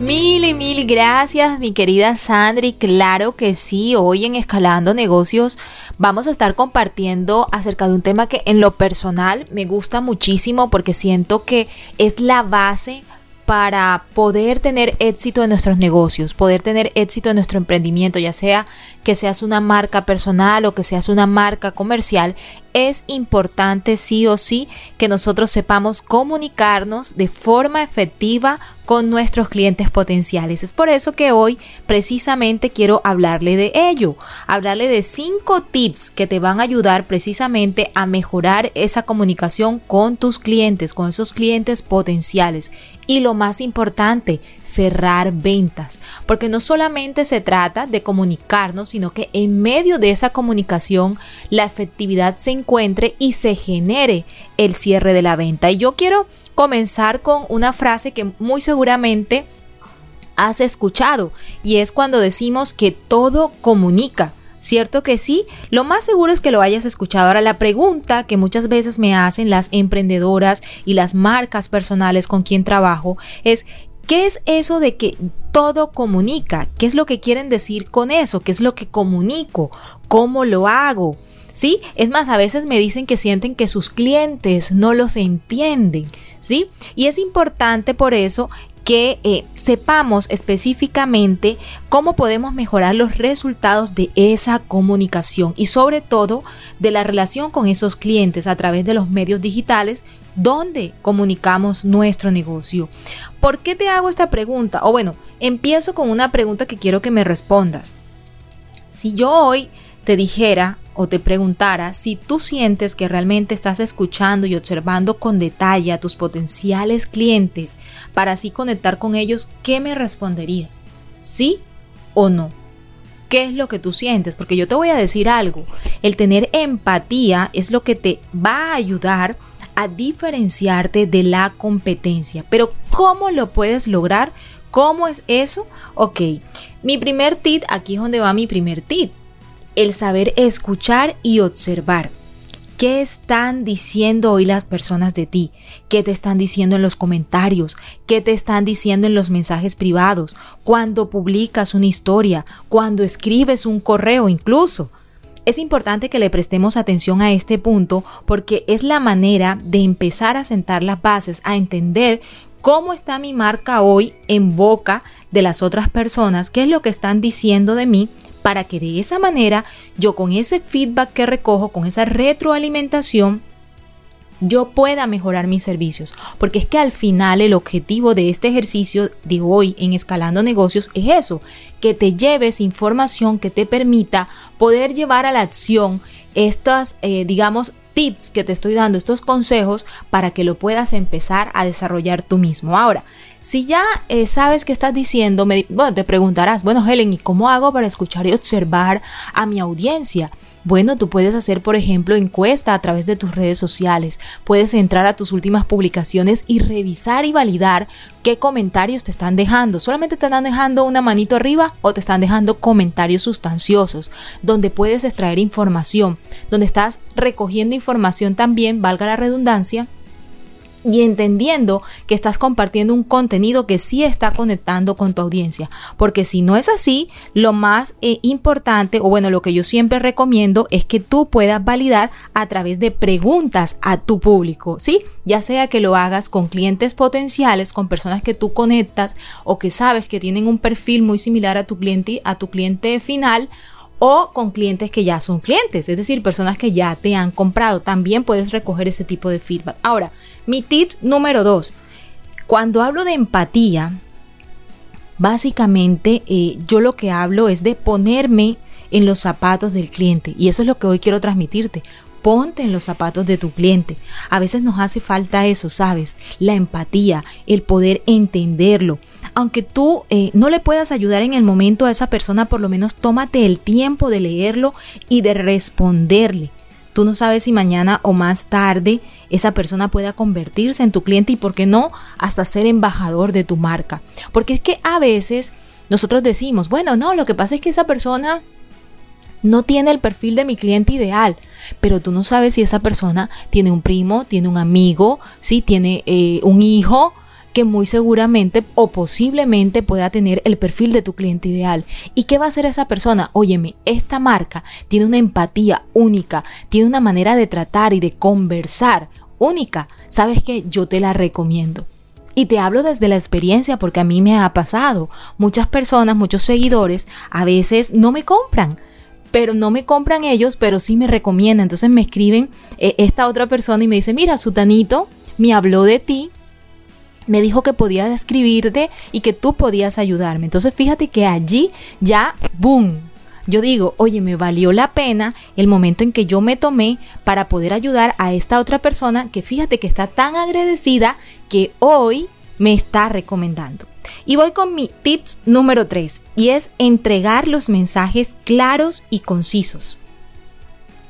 Mil 0.00 0.42
y 0.42 0.54
mil 0.54 0.86
gracias, 0.86 1.58
mi 1.58 1.72
querida 1.72 2.16
Sandri. 2.16 2.72
Claro 2.72 3.36
que 3.36 3.52
sí, 3.52 3.94
hoy 3.94 4.24
en 4.24 4.34
Escalando 4.34 4.94
Negocios 4.94 5.58
vamos 5.98 6.26
a 6.26 6.30
estar 6.30 6.54
compartiendo 6.54 7.46
acerca 7.52 7.88
de 7.88 7.94
un 7.94 8.00
tema 8.00 8.26
que 8.26 8.40
en 8.46 8.58
lo 8.58 8.70
personal 8.70 9.46
me 9.50 9.66
gusta 9.66 10.00
muchísimo 10.00 10.70
porque 10.70 10.94
siento 10.94 11.44
que 11.44 11.68
es 11.98 12.18
la 12.18 12.42
base 12.42 13.02
para 13.46 14.06
poder 14.12 14.58
tener 14.58 14.96
éxito 14.98 15.44
en 15.44 15.50
nuestros 15.50 15.78
negocios, 15.78 16.34
poder 16.34 16.62
tener 16.62 16.90
éxito 16.96 17.30
en 17.30 17.36
nuestro 17.36 17.58
emprendimiento, 17.58 18.18
ya 18.18 18.32
sea 18.32 18.66
que 19.04 19.14
seas 19.14 19.40
una 19.42 19.60
marca 19.60 20.04
personal 20.04 20.64
o 20.64 20.74
que 20.74 20.82
seas 20.82 21.08
una 21.08 21.26
marca 21.26 21.70
comercial, 21.70 22.34
es 22.76 23.04
importante 23.06 23.96
sí 23.96 24.26
o 24.26 24.36
sí 24.36 24.68
que 24.98 25.08
nosotros 25.08 25.50
sepamos 25.50 26.02
comunicarnos 26.02 27.16
de 27.16 27.26
forma 27.26 27.82
efectiva 27.82 28.60
con 28.86 29.10
nuestros 29.10 29.48
clientes 29.48 29.90
potenciales. 29.90 30.62
Es 30.62 30.72
por 30.72 30.88
eso 30.88 31.12
que 31.12 31.32
hoy 31.32 31.58
precisamente 31.86 32.70
quiero 32.70 33.02
hablarle 33.02 33.56
de 33.56 33.72
ello, 33.74 34.16
hablarle 34.46 34.88
de 34.88 35.02
cinco 35.02 35.62
tips 35.62 36.10
que 36.10 36.26
te 36.26 36.38
van 36.38 36.60
a 36.60 36.62
ayudar 36.62 37.04
precisamente 37.04 37.90
a 37.94 38.06
mejorar 38.06 38.70
esa 38.74 39.02
comunicación 39.02 39.80
con 39.80 40.16
tus 40.16 40.38
clientes, 40.38 40.94
con 40.94 41.08
esos 41.08 41.32
clientes 41.32 41.82
potenciales. 41.82 42.70
Y 43.08 43.20
lo 43.20 43.34
más 43.34 43.60
importante, 43.60 44.40
cerrar 44.64 45.32
ventas, 45.32 46.00
porque 46.26 46.48
no 46.48 46.58
solamente 46.58 47.24
se 47.24 47.40
trata 47.40 47.86
de 47.86 48.02
comunicarnos, 48.02 48.90
sino 48.90 49.10
que 49.10 49.30
en 49.32 49.62
medio 49.62 49.98
de 49.98 50.10
esa 50.10 50.30
comunicación 50.30 51.16
la 51.50 51.64
efectividad 51.64 52.36
se 52.36 52.50
encuentre 52.66 53.14
y 53.20 53.32
se 53.32 53.54
genere 53.54 54.24
el 54.56 54.74
cierre 54.74 55.12
de 55.12 55.22
la 55.22 55.36
venta. 55.36 55.70
Y 55.70 55.76
yo 55.76 55.94
quiero 55.94 56.26
comenzar 56.56 57.22
con 57.22 57.44
una 57.48 57.72
frase 57.72 58.10
que 58.10 58.32
muy 58.40 58.60
seguramente 58.60 59.46
has 60.34 60.60
escuchado 60.60 61.32
y 61.62 61.76
es 61.76 61.92
cuando 61.92 62.18
decimos 62.18 62.74
que 62.74 62.90
todo 62.90 63.52
comunica. 63.60 64.32
¿Cierto 64.60 65.04
que 65.04 65.16
sí? 65.16 65.44
Lo 65.70 65.84
más 65.84 66.04
seguro 66.04 66.32
es 66.32 66.40
que 66.40 66.50
lo 66.50 66.60
hayas 66.60 66.84
escuchado. 66.84 67.28
Ahora, 67.28 67.40
la 67.40 67.56
pregunta 67.56 68.24
que 68.24 68.36
muchas 68.36 68.66
veces 68.66 68.98
me 68.98 69.14
hacen 69.14 69.48
las 69.48 69.68
emprendedoras 69.70 70.60
y 70.84 70.94
las 70.94 71.14
marcas 71.14 71.68
personales 71.68 72.26
con 72.26 72.42
quien 72.42 72.64
trabajo 72.64 73.16
es, 73.44 73.64
¿qué 74.08 74.26
es 74.26 74.40
eso 74.44 74.80
de 74.80 74.96
que 74.96 75.16
todo 75.52 75.92
comunica? 75.92 76.66
¿Qué 76.78 76.86
es 76.86 76.96
lo 76.96 77.06
que 77.06 77.20
quieren 77.20 77.48
decir 77.48 77.92
con 77.92 78.10
eso? 78.10 78.40
¿Qué 78.40 78.50
es 78.50 78.60
lo 78.60 78.74
que 78.74 78.88
comunico? 78.88 79.70
¿Cómo 80.08 80.44
lo 80.44 80.66
hago? 80.66 81.16
¿Sí? 81.56 81.80
Es 81.94 82.10
más, 82.10 82.28
a 82.28 82.36
veces 82.36 82.66
me 82.66 82.78
dicen 82.78 83.06
que 83.06 83.16
sienten 83.16 83.54
que 83.54 83.66
sus 83.66 83.88
clientes 83.88 84.72
no 84.72 84.92
los 84.92 85.16
entienden, 85.16 86.04
¿sí? 86.38 86.66
Y 86.94 87.06
es 87.06 87.16
importante 87.16 87.94
por 87.94 88.12
eso 88.12 88.50
que 88.84 89.18
eh, 89.24 89.46
sepamos 89.54 90.26
específicamente 90.28 91.56
cómo 91.88 92.14
podemos 92.14 92.52
mejorar 92.52 92.94
los 92.94 93.16
resultados 93.16 93.94
de 93.94 94.10
esa 94.16 94.58
comunicación 94.58 95.54
y 95.56 95.64
sobre 95.66 96.02
todo 96.02 96.44
de 96.78 96.90
la 96.90 97.02
relación 97.04 97.50
con 97.50 97.66
esos 97.68 97.96
clientes 97.96 98.46
a 98.46 98.54
través 98.54 98.84
de 98.84 98.92
los 98.92 99.08
medios 99.08 99.40
digitales 99.40 100.04
donde 100.34 100.92
comunicamos 101.00 101.86
nuestro 101.86 102.30
negocio. 102.30 102.90
¿Por 103.40 103.60
qué 103.60 103.76
te 103.76 103.88
hago 103.88 104.10
esta 104.10 104.28
pregunta? 104.28 104.80
O 104.82 104.92
bueno, 104.92 105.16
empiezo 105.40 105.94
con 105.94 106.10
una 106.10 106.32
pregunta 106.32 106.66
que 106.66 106.76
quiero 106.76 107.00
que 107.00 107.10
me 107.10 107.24
respondas. 107.24 107.94
Si 108.90 109.14
yo 109.14 109.32
hoy 109.32 109.70
te 110.04 110.16
dijera 110.16 110.76
o 110.96 111.08
te 111.08 111.18
preguntara 111.18 111.92
si 111.92 112.16
tú 112.16 112.40
sientes 112.40 112.94
que 112.94 113.08
realmente 113.08 113.54
estás 113.54 113.80
escuchando 113.80 114.46
y 114.46 114.56
observando 114.56 115.18
con 115.18 115.38
detalle 115.38 115.92
a 115.92 116.00
tus 116.00 116.16
potenciales 116.16 117.06
clientes 117.06 117.76
para 118.14 118.32
así 118.32 118.50
conectar 118.50 118.98
con 118.98 119.14
ellos, 119.14 119.48
¿qué 119.62 119.80
me 119.80 119.94
responderías? 119.94 120.82
¿Sí 121.22 121.58
o 122.14 122.28
no? 122.28 122.50
qué 123.28 123.44
es 123.44 123.52
lo 123.52 123.68
que 123.68 123.78
tú 123.78 123.92
sientes, 123.92 124.34
porque 124.34 124.56
yo 124.56 124.68
te 124.68 124.74
voy 124.74 124.88
a 124.88 124.94
decir 124.94 125.28
algo, 125.28 125.66
el 126.02 126.16
tener 126.16 126.48
empatía 126.52 127.50
es 127.52 127.70
lo 127.70 127.82
que 127.82 127.94
te 127.94 128.20
va 128.32 128.72
a 128.72 128.76
ayudar 128.76 129.36
a 129.74 129.88
diferenciarte 129.88 131.06
de 131.06 131.22
la 131.22 131.52
competencia. 131.56 132.44
Pero 132.48 132.72
¿cómo 132.90 133.30
lo 133.30 133.50
puedes 133.50 133.86
lograr? 133.86 134.32
¿Cómo 134.70 135.08
es 135.08 135.22
eso? 135.26 135.66
Ok, 135.94 136.20
mi 136.82 136.98
primer 136.98 137.36
tip, 137.36 137.62
aquí 137.68 137.94
es 137.94 138.00
donde 138.00 138.20
va 138.20 138.32
mi 138.32 138.46
primer 138.46 138.80
tip, 138.80 139.12
el 139.76 139.92
saber 139.92 140.32
escuchar 140.36 141.16
y 141.22 141.40
observar. 141.40 142.10
¿Qué 142.78 143.00
están 143.00 143.64
diciendo 143.64 144.32
hoy 144.32 144.44
las 144.44 144.64
personas 144.64 145.14
de 145.14 145.24
ti? 145.24 145.50
¿Qué 145.88 146.02
te 146.02 146.10
están 146.10 146.36
diciendo 146.36 146.76
en 146.76 146.82
los 146.82 146.96
comentarios? 146.96 147.76
¿Qué 148.04 148.20
te 148.20 148.32
están 148.32 148.66
diciendo 148.66 149.06
en 149.06 149.14
los 149.14 149.30
mensajes 149.30 149.74
privados? 149.74 150.36
Cuando 150.62 151.08
publicas 151.08 151.72
una 151.72 151.86
historia, 151.86 152.44
cuando 152.68 153.02
escribes 153.02 153.64
un 153.64 153.80
correo 153.80 154.28
incluso. 154.28 154.90
Es 155.46 155.58
importante 155.58 156.10
que 156.10 156.18
le 156.18 156.28
prestemos 156.28 156.76
atención 156.76 157.22
a 157.22 157.32
este 157.32 157.58
punto 157.58 158.04
porque 158.26 158.64
es 158.66 158.82
la 158.82 159.00
manera 159.00 159.58
de 159.64 159.78
empezar 159.78 160.36
a 160.36 160.44
sentar 160.44 160.82
las 160.82 161.00
bases, 161.00 161.40
a 161.44 161.56
entender 161.56 162.20
cómo 162.60 162.92
está 162.92 163.18
mi 163.18 163.32
marca 163.32 163.80
hoy 163.80 164.12
en 164.28 164.54
boca 164.54 165.02
de 165.30 165.40
las 165.40 165.62
otras 165.62 165.88
personas, 165.88 166.50
qué 166.50 166.64
es 166.64 166.68
lo 166.68 166.82
que 166.82 166.88
están 166.88 167.20
diciendo 167.20 167.74
de 167.74 167.86
mí 167.86 168.08
para 168.46 168.62
que 168.62 168.78
de 168.78 169.00
esa 169.00 169.18
manera 169.18 169.64
yo 169.98 170.14
con 170.14 170.30
ese 170.30 170.60
feedback 170.60 171.12
que 171.12 171.26
recojo, 171.26 171.70
con 171.70 171.84
esa 171.84 172.04
retroalimentación, 172.04 173.42
yo 174.38 174.68
pueda 174.68 175.08
mejorar 175.08 175.48
mis 175.48 175.64
servicios. 175.64 176.14
Porque 176.38 176.60
es 176.60 176.66
que 176.66 176.78
al 176.78 176.92
final 176.92 177.40
el 177.40 177.54
objetivo 177.54 178.14
de 178.14 178.30
este 178.30 178.46
ejercicio 178.46 179.10
de 179.24 179.40
hoy 179.40 179.74
en 179.80 179.94
Escalando 179.94 180.44
Negocios 180.44 180.90
es 180.94 181.08
eso, 181.08 181.42
que 181.80 181.92
te 181.92 182.14
lleves 182.14 182.60
información 182.60 183.40
que 183.40 183.50
te 183.50 183.66
permita 183.66 184.28
poder 184.58 184.94
llevar 184.94 185.26
a 185.26 185.32
la 185.32 185.40
acción 185.40 186.00
estas, 186.36 186.98
eh, 187.02 187.24
digamos, 187.24 187.72
tips 187.94 188.30
que 188.30 188.44
te 188.44 188.52
estoy 188.52 188.74
dando, 188.74 188.96
estos 188.96 189.22
consejos 189.22 189.86
para 190.08 190.30
que 190.30 190.44
lo 190.44 190.54
puedas 190.54 190.92
empezar 190.92 191.50
a 191.52 191.64
desarrollar 191.64 192.22
tú 192.22 192.38
mismo. 192.38 192.78
Ahora, 192.78 193.02
si 193.46 193.64
ya 193.64 193.84
eh, 194.08 194.26
sabes 194.26 194.64
qué 194.64 194.72
estás 194.72 194.92
diciendo, 194.92 195.46
me, 195.46 195.66
bueno, 195.68 195.94
te 195.94 196.02
preguntarás, 196.02 196.64
bueno 196.64 196.84
Helen, 196.84 197.12
¿y 197.12 197.18
cómo 197.18 197.48
hago 197.48 197.72
para 197.72 197.86
escuchar 197.86 198.26
y 198.26 198.32
observar 198.32 199.02
a 199.32 199.46
mi 199.46 199.60
audiencia? 199.60 200.32
Bueno, 200.64 200.96
tú 200.96 201.08
puedes 201.08 201.32
hacer, 201.32 201.60
por 201.60 201.76
ejemplo, 201.76 202.16
encuesta 202.16 202.74
a 202.74 202.80
través 202.80 203.06
de 203.06 203.14
tus 203.14 203.36
redes 203.36 203.56
sociales. 203.56 204.18
Puedes 204.42 204.74
entrar 204.74 205.06
a 205.06 205.14
tus 205.14 205.30
últimas 205.30 205.64
publicaciones 205.64 206.42
y 206.48 206.58
revisar 206.58 207.24
y 207.24 207.30
validar 207.30 207.86
qué 208.24 208.36
comentarios 208.40 209.04
te 209.04 209.12
están 209.12 209.36
dejando. 209.36 209.78
¿Solamente 209.78 210.16
te 210.16 210.26
están 210.26 210.42
dejando 210.42 210.82
una 210.82 211.00
manito 211.00 211.36
arriba 211.36 211.72
o 211.82 211.94
te 211.94 212.00
están 212.00 212.20
dejando 212.20 212.58
comentarios 212.58 213.22
sustanciosos 213.22 214.10
donde 214.42 214.70
puedes 214.70 215.04
extraer 215.04 215.38
información, 215.38 216.18
donde 216.50 216.66
estás 216.66 216.98
recogiendo 217.14 217.76
información 217.76 218.34
también, 218.34 218.82
valga 218.82 219.06
la 219.06 219.14
redundancia, 219.14 219.86
y 220.92 221.02
entendiendo 221.02 221.82
que 222.06 222.14
estás 222.14 222.38
compartiendo 222.38 222.94
un 222.94 223.02
contenido 223.02 223.66
que 223.66 223.78
sí 223.78 224.04
está 224.04 224.32
conectando 224.32 224.96
con 224.96 225.14
tu 225.14 225.22
audiencia. 225.22 225.70
Porque 225.96 226.24
si 226.24 226.42
no 226.42 226.56
es 226.56 226.68
así, 226.68 227.08
lo 227.34 227.52
más 227.52 227.96
eh, 228.02 228.18
importante, 228.22 229.00
o 229.00 229.08
bueno, 229.08 229.30
lo 229.30 229.42
que 229.42 229.52
yo 229.52 229.64
siempre 229.64 229.98
recomiendo 229.98 230.68
es 230.70 230.84
que 230.84 231.00
tú 231.00 231.28
puedas 231.28 231.64
validar 231.64 232.10
a 232.34 232.46
través 232.46 232.78
de 232.78 232.90
preguntas 232.90 233.78
a 233.82 233.98
tu 233.98 234.20
público, 234.20 234.78
¿sí? 234.78 235.00
Ya 235.24 235.42
sea 235.42 235.66
que 235.68 235.80
lo 235.80 235.96
hagas 235.96 236.28
con 236.28 236.48
clientes 236.48 236.94
potenciales, 236.94 237.72
con 237.72 237.88
personas 237.88 238.22
que 238.22 238.34
tú 238.34 238.52
conectas 238.52 239.16
o 239.44 239.58
que 239.58 239.70
sabes 239.70 240.08
que 240.08 240.20
tienen 240.20 240.46
un 240.46 240.58
perfil 240.58 241.02
muy 241.02 241.18
similar 241.18 241.58
a 241.58 241.64
tu 241.64 241.78
cliente, 241.78 242.20
a 242.24 242.36
tu 242.36 242.48
cliente 242.48 243.00
final, 243.00 243.48
o 243.98 244.30
con 244.32 244.50
clientes 244.50 244.90
que 244.90 245.04
ya 245.04 245.20
son 245.20 245.40
clientes, 245.40 245.88
es 245.88 245.96
decir, 245.96 246.22
personas 246.22 246.58
que 246.58 246.72
ya 246.72 246.96
te 246.96 247.14
han 247.14 247.30
comprado. 247.30 247.80
También 247.80 248.24
puedes 248.24 248.52
recoger 248.52 248.88
ese 248.88 249.04
tipo 249.04 249.30
de 249.30 249.38
feedback. 249.38 249.76
Ahora, 249.82 250.12
mi 250.46 250.62
tip 250.62 250.92
número 251.02 251.44
dos, 251.44 251.72
cuando 252.46 252.82
hablo 252.82 253.04
de 253.04 253.12
empatía, 253.12 253.92
básicamente 255.18 256.22
eh, 256.26 256.58
yo 256.66 256.80
lo 256.80 256.94
que 256.94 257.10
hablo 257.10 257.48
es 257.48 257.62
de 257.62 257.74
ponerme 257.74 258.56
en 258.90 259.04
los 259.04 259.18
zapatos 259.18 259.72
del 259.72 259.90
cliente 259.90 260.34
y 260.38 260.48
eso 260.48 260.62
es 260.62 260.68
lo 260.68 260.78
que 260.78 260.86
hoy 260.86 260.98
quiero 260.98 261.20
transmitirte. 261.20 261.82
Ponte 262.22 262.64
en 262.64 262.72
los 262.72 262.84
zapatos 262.84 263.24
de 263.24 263.38
tu 263.38 263.52
cliente. 263.52 263.96
A 264.30 264.40
veces 264.40 264.60
nos 264.62 264.80
hace 264.80 264.98
falta 264.98 265.46
eso, 265.46 265.70
¿sabes? 265.70 266.16
La 266.40 266.54
empatía, 266.54 267.24
el 267.46 267.62
poder 267.62 268.02
entenderlo. 268.06 268.98
Aunque 269.34 269.62
tú 269.62 270.02
eh, 270.10 270.30
no 270.32 270.50
le 270.50 270.58
puedas 270.58 270.90
ayudar 270.90 271.22
en 271.22 271.34
el 271.34 271.44
momento 271.44 271.84
a 271.84 271.90
esa 271.90 272.08
persona, 272.08 272.46
por 272.46 272.60
lo 272.60 272.68
menos 272.68 272.96
tómate 272.96 273.46
el 273.46 273.60
tiempo 273.60 274.10
de 274.10 274.20
leerlo 274.20 274.74
y 275.08 275.20
de 275.20 275.34
responderle. 275.34 276.50
Tú 276.92 277.04
no 277.04 277.14
sabes 277.14 277.44
si 277.44 277.52
mañana 277.52 278.00
o 278.02 278.12
más 278.12 278.46
tarde 278.46 279.00
esa 279.30 279.52
persona 279.52 279.88
pueda 279.88 280.12
convertirse 280.12 280.82
en 280.82 280.92
tu 280.92 281.02
cliente 281.02 281.32
y, 281.32 281.36
por 281.36 281.54
qué 281.54 281.66
no, 281.66 281.92
hasta 282.18 282.44
ser 282.44 282.66
embajador 282.66 283.32
de 283.32 283.44
tu 283.44 283.56
marca. 283.56 284.02
Porque 284.32 284.54
es 284.54 284.60
que 284.60 284.80
a 284.82 284.98
veces 284.98 285.52
nosotros 285.88 286.22
decimos, 286.22 286.68
bueno, 286.68 286.96
no, 286.96 287.14
lo 287.14 287.24
que 287.24 287.34
pasa 287.34 287.54
es 287.54 287.60
que 287.60 287.70
esa 287.70 287.84
persona 287.84 288.42
no 289.42 289.62
tiene 289.62 289.90
el 289.90 290.00
perfil 290.00 290.34
de 290.34 290.44
mi 290.44 290.56
cliente 290.56 290.92
ideal, 290.92 291.36
pero 291.80 292.00
tú 292.00 292.12
no 292.12 292.22
sabes 292.22 292.54
si 292.54 292.62
esa 292.62 292.80
persona 292.80 293.30
tiene 293.50 293.70
un 293.70 293.82
primo, 293.82 294.24
tiene 294.24 294.48
un 294.48 294.58
amigo, 294.58 295.20
si 295.40 295.62
tiene 295.62 296.02
eh, 296.06 296.40
un 296.42 296.62
hijo 296.62 297.12
que 297.56 297.64
muy 297.64 297.86
seguramente 297.86 298.62
o 298.74 298.88
posiblemente 298.88 299.82
pueda 299.82 300.10
tener 300.10 300.42
el 300.44 300.58
perfil 300.58 300.92
de 300.92 301.00
tu 301.00 301.14
cliente 301.14 301.48
ideal. 301.48 301.86
¿Y 302.14 302.24
qué 302.24 302.36
va 302.36 302.44
a 302.44 302.48
hacer 302.48 302.66
esa 302.66 302.86
persona? 302.86 303.30
Óyeme, 303.32 303.76
esta 303.86 304.18
marca 304.18 304.62
tiene 304.88 305.06
una 305.06 305.16
empatía 305.16 305.86
única, 305.94 306.44
tiene 306.68 306.86
una 306.86 307.00
manera 307.00 307.34
de 307.34 307.46
tratar 307.46 307.94
y 307.94 308.00
de 308.00 308.10
conversar 308.10 309.08
única. 309.38 309.88
¿Sabes 310.10 310.42
que 310.42 310.68
Yo 310.68 310.86
te 310.86 311.00
la 311.00 311.14
recomiendo. 311.14 311.86
Y 312.34 312.44
te 312.44 312.58
hablo 312.58 312.82
desde 312.82 313.08
la 313.08 313.16
experiencia 313.16 313.78
porque 313.78 314.00
a 314.00 314.04
mí 314.04 314.20
me 314.20 314.38
ha 314.38 314.52
pasado. 314.52 315.08
Muchas 315.38 315.66
personas, 315.66 316.14
muchos 316.14 316.42
seguidores, 316.42 317.08
a 317.30 317.46
veces 317.46 317.94
no 317.94 318.12
me 318.12 318.22
compran 318.22 318.78
pero 319.30 319.54
no 319.54 319.70
me 319.70 319.84
compran 319.84 320.24
ellos, 320.24 320.56
pero 320.56 320.78
sí 320.78 320.96
me 320.96 321.06
recomiendan. 321.06 321.64
Entonces 321.64 321.88
me 321.88 322.02
escriben 322.02 322.50
eh, 322.78 322.94
esta 322.98 323.26
otra 323.28 323.46
persona 323.46 323.82
y 323.82 323.88
me 323.88 323.96
dice, 323.96 324.14
mira, 324.14 324.36
Sutanito 324.38 325.08
me 325.36 325.52
habló 325.52 325.82
de 325.82 325.98
ti, 325.98 326.30
me 327.26 327.40
dijo 327.40 327.62
que 327.62 327.72
podía 327.72 328.12
escribirte 328.12 328.90
y 329.12 329.20
que 329.20 329.32
tú 329.32 329.54
podías 329.54 329.98
ayudarme. 329.98 330.46
Entonces 330.46 330.74
fíjate 330.74 331.08
que 331.08 331.26
allí 331.26 331.70
ya, 332.00 332.34
boom, 332.58 333.00
yo 333.46 333.60
digo, 333.60 333.94
oye, 333.96 334.20
me 334.20 334.36
valió 334.36 334.72
la 334.72 334.92
pena 334.92 335.34
el 335.56 335.68
momento 335.68 336.02
en 336.02 336.12
que 336.12 336.26
yo 336.26 336.40
me 336.40 336.56
tomé 336.56 336.98
para 337.22 337.48
poder 337.48 337.72
ayudar 337.72 338.14
a 338.18 338.32
esta 338.32 338.58
otra 338.58 338.80
persona 338.80 339.30
que 339.30 339.42
fíjate 339.42 339.78
que 339.78 339.86
está 339.86 340.08
tan 340.08 340.34
agradecida 340.36 341.16
que 341.48 341.72
hoy 341.78 342.26
me 342.58 342.72
está 342.72 343.08
recomendando. 343.08 343.86
Y 344.24 344.36
voy 344.36 344.52
con 344.52 344.74
mi 344.74 344.90
tips 345.02 345.40
número 345.46 345.86
3 345.86 346.22
y 346.34 346.48
es 346.50 346.70
entregar 346.78 347.46
los 347.48 347.68
mensajes 347.68 348.34
claros 348.44 349.04
y 349.10 349.20
concisos. 349.20 349.98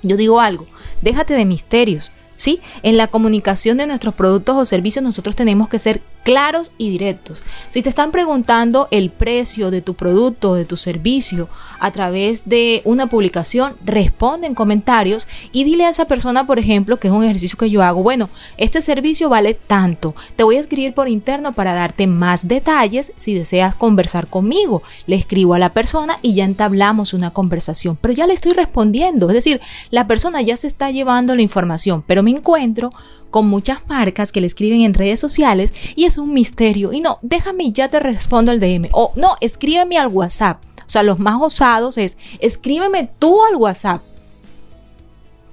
Yo 0.03 0.17
digo 0.17 0.41
algo, 0.41 0.67
déjate 1.01 1.35
de 1.35 1.45
misterios, 1.45 2.13
¿sí? 2.37 2.61
En 2.83 2.97
la 2.97 3.09
comunicación 3.09 3.79
de 3.79 3.87
nuestros 3.87 4.15
productos 4.15 4.57
o 4.57 4.65
servicios 4.65 5.03
nosotros 5.03 5.37
tenemos 5.37 5.69
que 5.69 5.79
ser 5.79 6.03
claros 6.27 6.73
y 6.77 6.91
directos. 6.91 7.45
Si 7.69 7.83
te 7.83 7.89
están 7.89 8.11
preguntando 8.11 8.89
el 8.91 9.11
precio 9.11 9.71
de 9.71 9.81
tu 9.81 9.95
producto 9.95 10.51
o 10.51 10.55
de 10.57 10.65
tu 10.65 10.77
servicio 10.77 11.49
a 11.79 11.93
través 11.93 12.49
de 12.49 12.83
una 12.85 13.07
publicación, 13.07 13.77
responde 13.85 14.49
en 14.49 14.57
comentarios 14.57 15.29
y 15.53 15.63
dile 15.63 15.85
a 15.85 15.91
esa 15.91 16.07
persona, 16.07 16.45
por 16.45 16.59
ejemplo, 16.59 16.99
que 16.99 17.07
es 17.07 17.15
un 17.15 17.23
ejercicio 17.23 17.57
que 17.57 17.71
yo 17.71 17.81
hago, 17.85 18.03
bueno, 18.03 18.29
este 18.57 18.81
servicio 18.81 19.29
vale 19.29 19.55
tanto. 19.55 20.17
Te 20.35 20.43
voy 20.43 20.57
a 20.57 20.61
escribir 20.61 20.95
por 20.95 21.09
interno 21.09 21.53
para 21.53 21.75
darte 21.75 22.09
más 22.09 22.49
detalles 22.49 23.13
si 23.17 23.33
deseas 23.33 23.77
conversar 23.77 24.27
conmigo. 24.27 24.83
Le 25.07 25.15
escribo 25.15 25.55
a 25.55 25.61
la 25.61 25.69
persona 25.69 26.19
y 26.23 26.35
ya 26.35 26.45
entablamos 26.45 27.15
una 27.15 27.31
conversación, 27.31 27.97
pero 28.01 28.13
ya 28.13 28.27
le 28.27 28.35
estoy 28.35 28.51
respondiendo, 28.51 29.29
es 29.29 29.35
decir, 29.35 29.61
la 29.91 30.09
persona 30.09 30.43
ya 30.43 30.57
se 30.57 30.67
está 30.67 30.91
llevando 30.91 31.37
la 31.37 31.43
información, 31.43 32.03
pero 32.05 32.25
me 32.27 32.33
encuentro 32.33 32.91
con 33.31 33.49
muchas 33.49 33.87
marcas 33.87 34.33
que 34.33 34.41
le 34.41 34.49
escriben 34.49 34.81
en 34.81 34.95
redes 34.95 35.21
sociales 35.21 35.73
y 35.95 36.07
es 36.07 36.19
un 36.19 36.35
misterio. 36.35 36.93
Y 36.93 37.01
no, 37.01 37.19
déjame 37.23 37.71
ya 37.71 37.89
te 37.89 38.01
respondo 38.01 38.51
al 38.51 38.59
DM. 38.59 38.89
O 38.93 39.13
no, 39.15 39.37
escríbeme 39.41 39.97
al 39.97 40.09
WhatsApp. 40.09 40.63
O 40.81 40.89
sea, 40.89 41.05
los 41.05 41.21
más 41.21 41.41
osados 41.41 41.99
es, 41.99 42.19
escríbeme 42.41 43.09
tú 43.19 43.45
al 43.45 43.57
WhatsApp. 43.57 44.03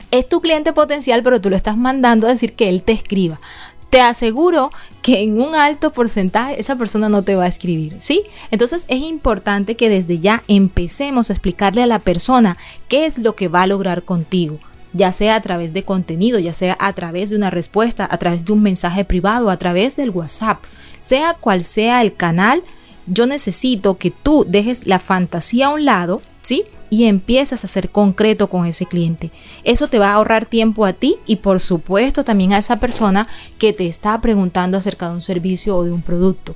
Es 0.10 0.28
tu 0.28 0.42
cliente 0.42 0.74
potencial, 0.74 1.22
pero 1.24 1.42
tú 1.42 1.50
lo 1.50 1.56
estás 1.56 1.78
mandando 1.78 2.26
a 2.28 2.32
decir 2.32 2.54
que 2.54 2.70
él 2.70 2.82
te 2.82 2.92
escriba 2.92 3.40
te 3.90 4.02
aseguro 4.02 4.72
que 5.04 5.22
en 5.22 5.40
un 5.40 5.54
alto 5.54 5.94
porcentaje 5.94 6.60
esa 6.60 6.76
persona 6.76 7.10
no 7.10 7.22
te 7.22 7.36
va 7.36 7.44
a 7.44 7.48
escribir, 7.48 7.98
¿sí? 8.00 8.24
Entonces 8.50 8.86
es 8.88 9.02
importante 9.02 9.76
que 9.76 9.88
desde 9.88 10.18
ya 10.18 10.44
empecemos 10.48 11.30
a 11.30 11.34
explicarle 11.34 11.84
a 11.84 11.86
la 11.86 12.00
persona 12.00 12.58
qué 12.88 13.06
es 13.06 13.20
lo 13.20 13.36
que 13.36 13.50
va 13.50 13.62
a 13.62 13.68
lograr 13.68 14.04
contigo 14.04 14.58
ya 14.94 15.12
sea 15.12 15.36
a 15.36 15.42
través 15.42 15.74
de 15.74 15.84
contenido, 15.84 16.40
ya 16.40 16.54
sea 16.54 16.78
a 16.80 16.94
través 16.94 17.30
de 17.30 17.36
una 17.36 17.50
respuesta, 17.50 18.08
a 18.10 18.18
través 18.18 18.46
de 18.46 18.54
un 18.54 18.62
mensaje 18.62 19.04
privado, 19.06 19.50
a 19.50 19.58
través 19.58 19.96
del 19.96 20.12
WhatsApp, 20.12 20.64
sea 21.00 21.36
cual 21.40 21.64
sea 21.64 22.02
el 22.02 22.14
canal, 22.14 22.64
yo 23.06 23.28
necesito 23.28 23.98
que 23.98 24.12
tú 24.12 24.46
dejes 24.48 24.88
la 24.88 25.00
fantasía 25.00 25.68
a 25.68 25.70
un 25.70 25.86
lado, 25.86 26.22
¿sí? 26.42 26.64
Y 26.90 27.06
empiezas 27.06 27.64
a 27.64 27.68
ser 27.68 27.90
concreto 27.90 28.48
con 28.48 28.66
ese 28.66 28.86
cliente. 28.86 29.32
Eso 29.64 29.88
te 29.88 30.00
va 30.00 30.12
a 30.12 30.14
ahorrar 30.14 30.46
tiempo 30.46 30.86
a 30.86 30.94
ti 30.94 31.18
y 31.26 31.38
por 31.38 31.60
supuesto 31.60 32.24
también 32.24 32.54
a 32.54 32.60
esa 32.60 32.80
persona 32.80 33.28
que 33.58 33.74
te 33.74 33.88
está 33.88 34.22
preguntando 34.22 34.78
acerca 34.78 35.10
de 35.10 35.16
un 35.16 35.22
servicio 35.22 35.76
o 35.76 35.84
de 35.84 35.92
un 35.92 36.04
producto. 36.04 36.56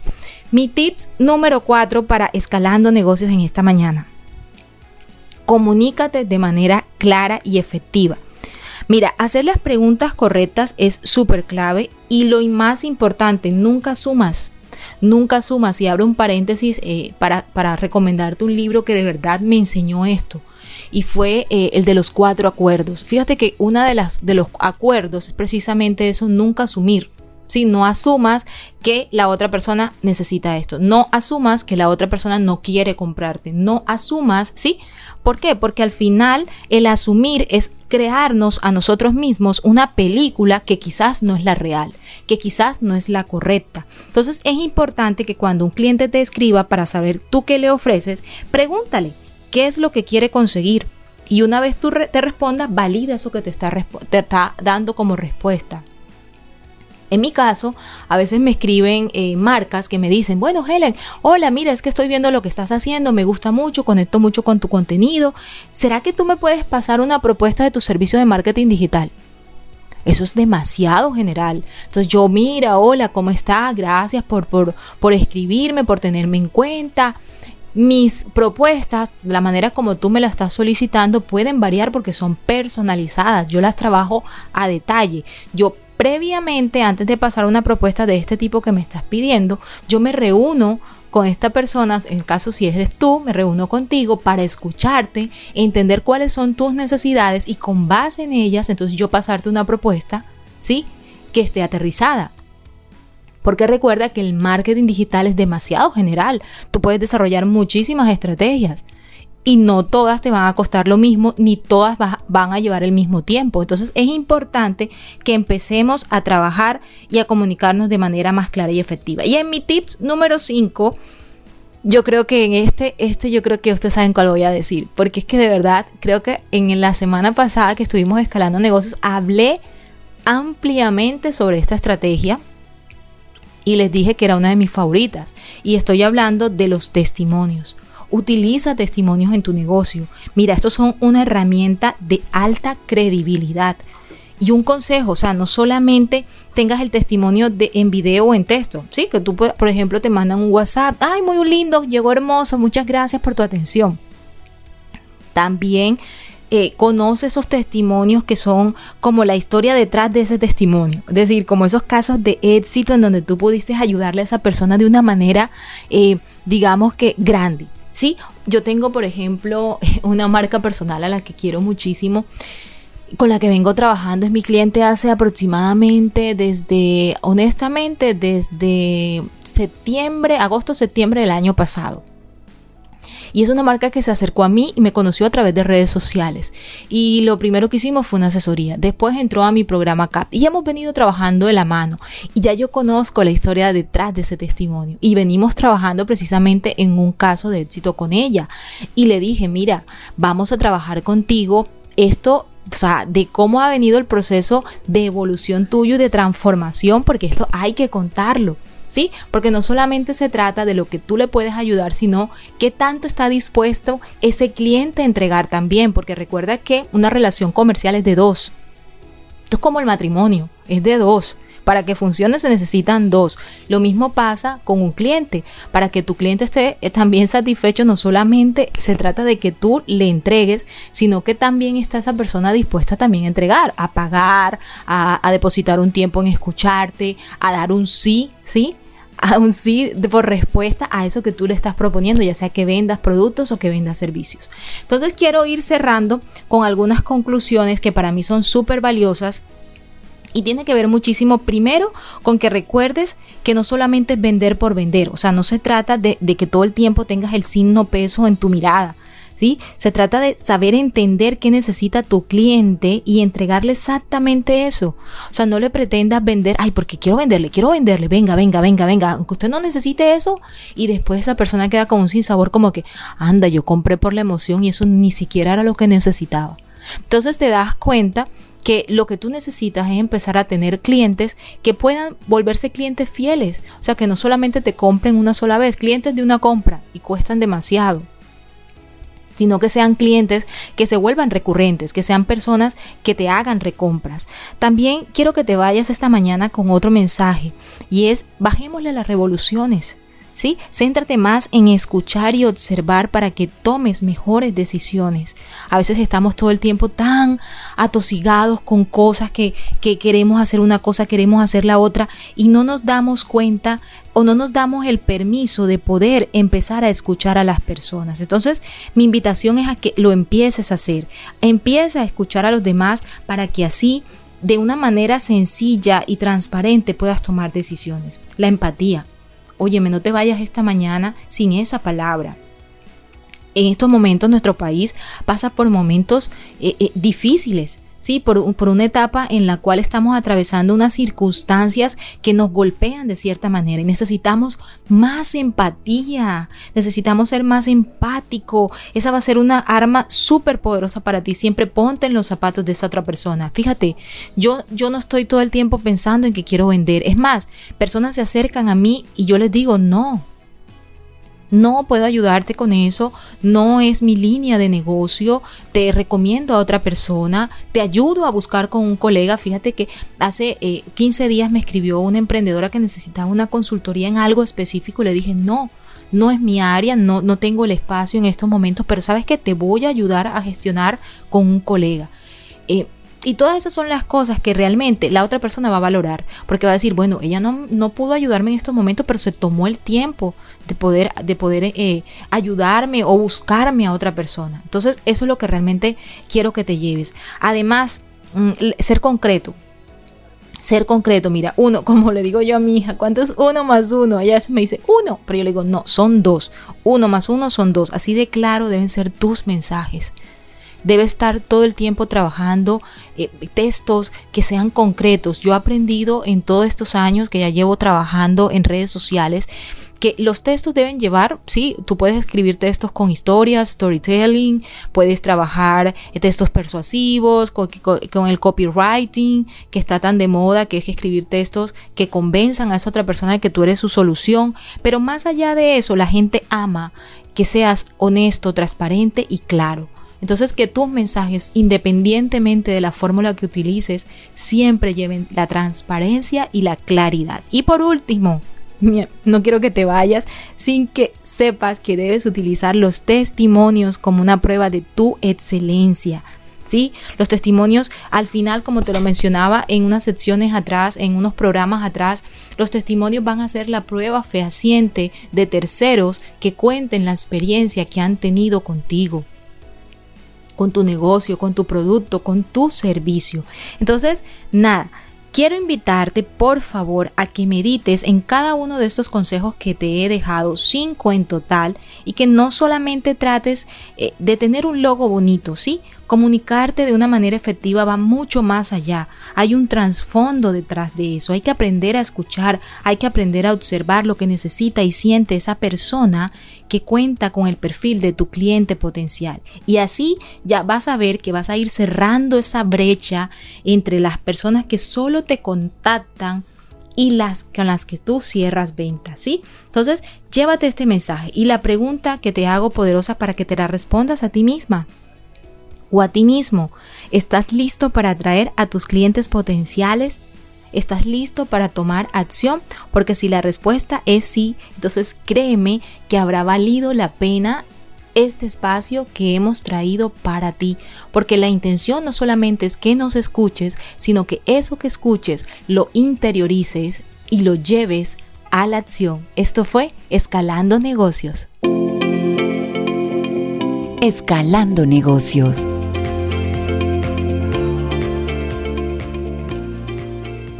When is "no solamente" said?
145.34-146.26, 209.52-210.14, 227.84-228.72, 253.54-254.14, 284.08-284.60, 482.26-483.14, 532.04-532.66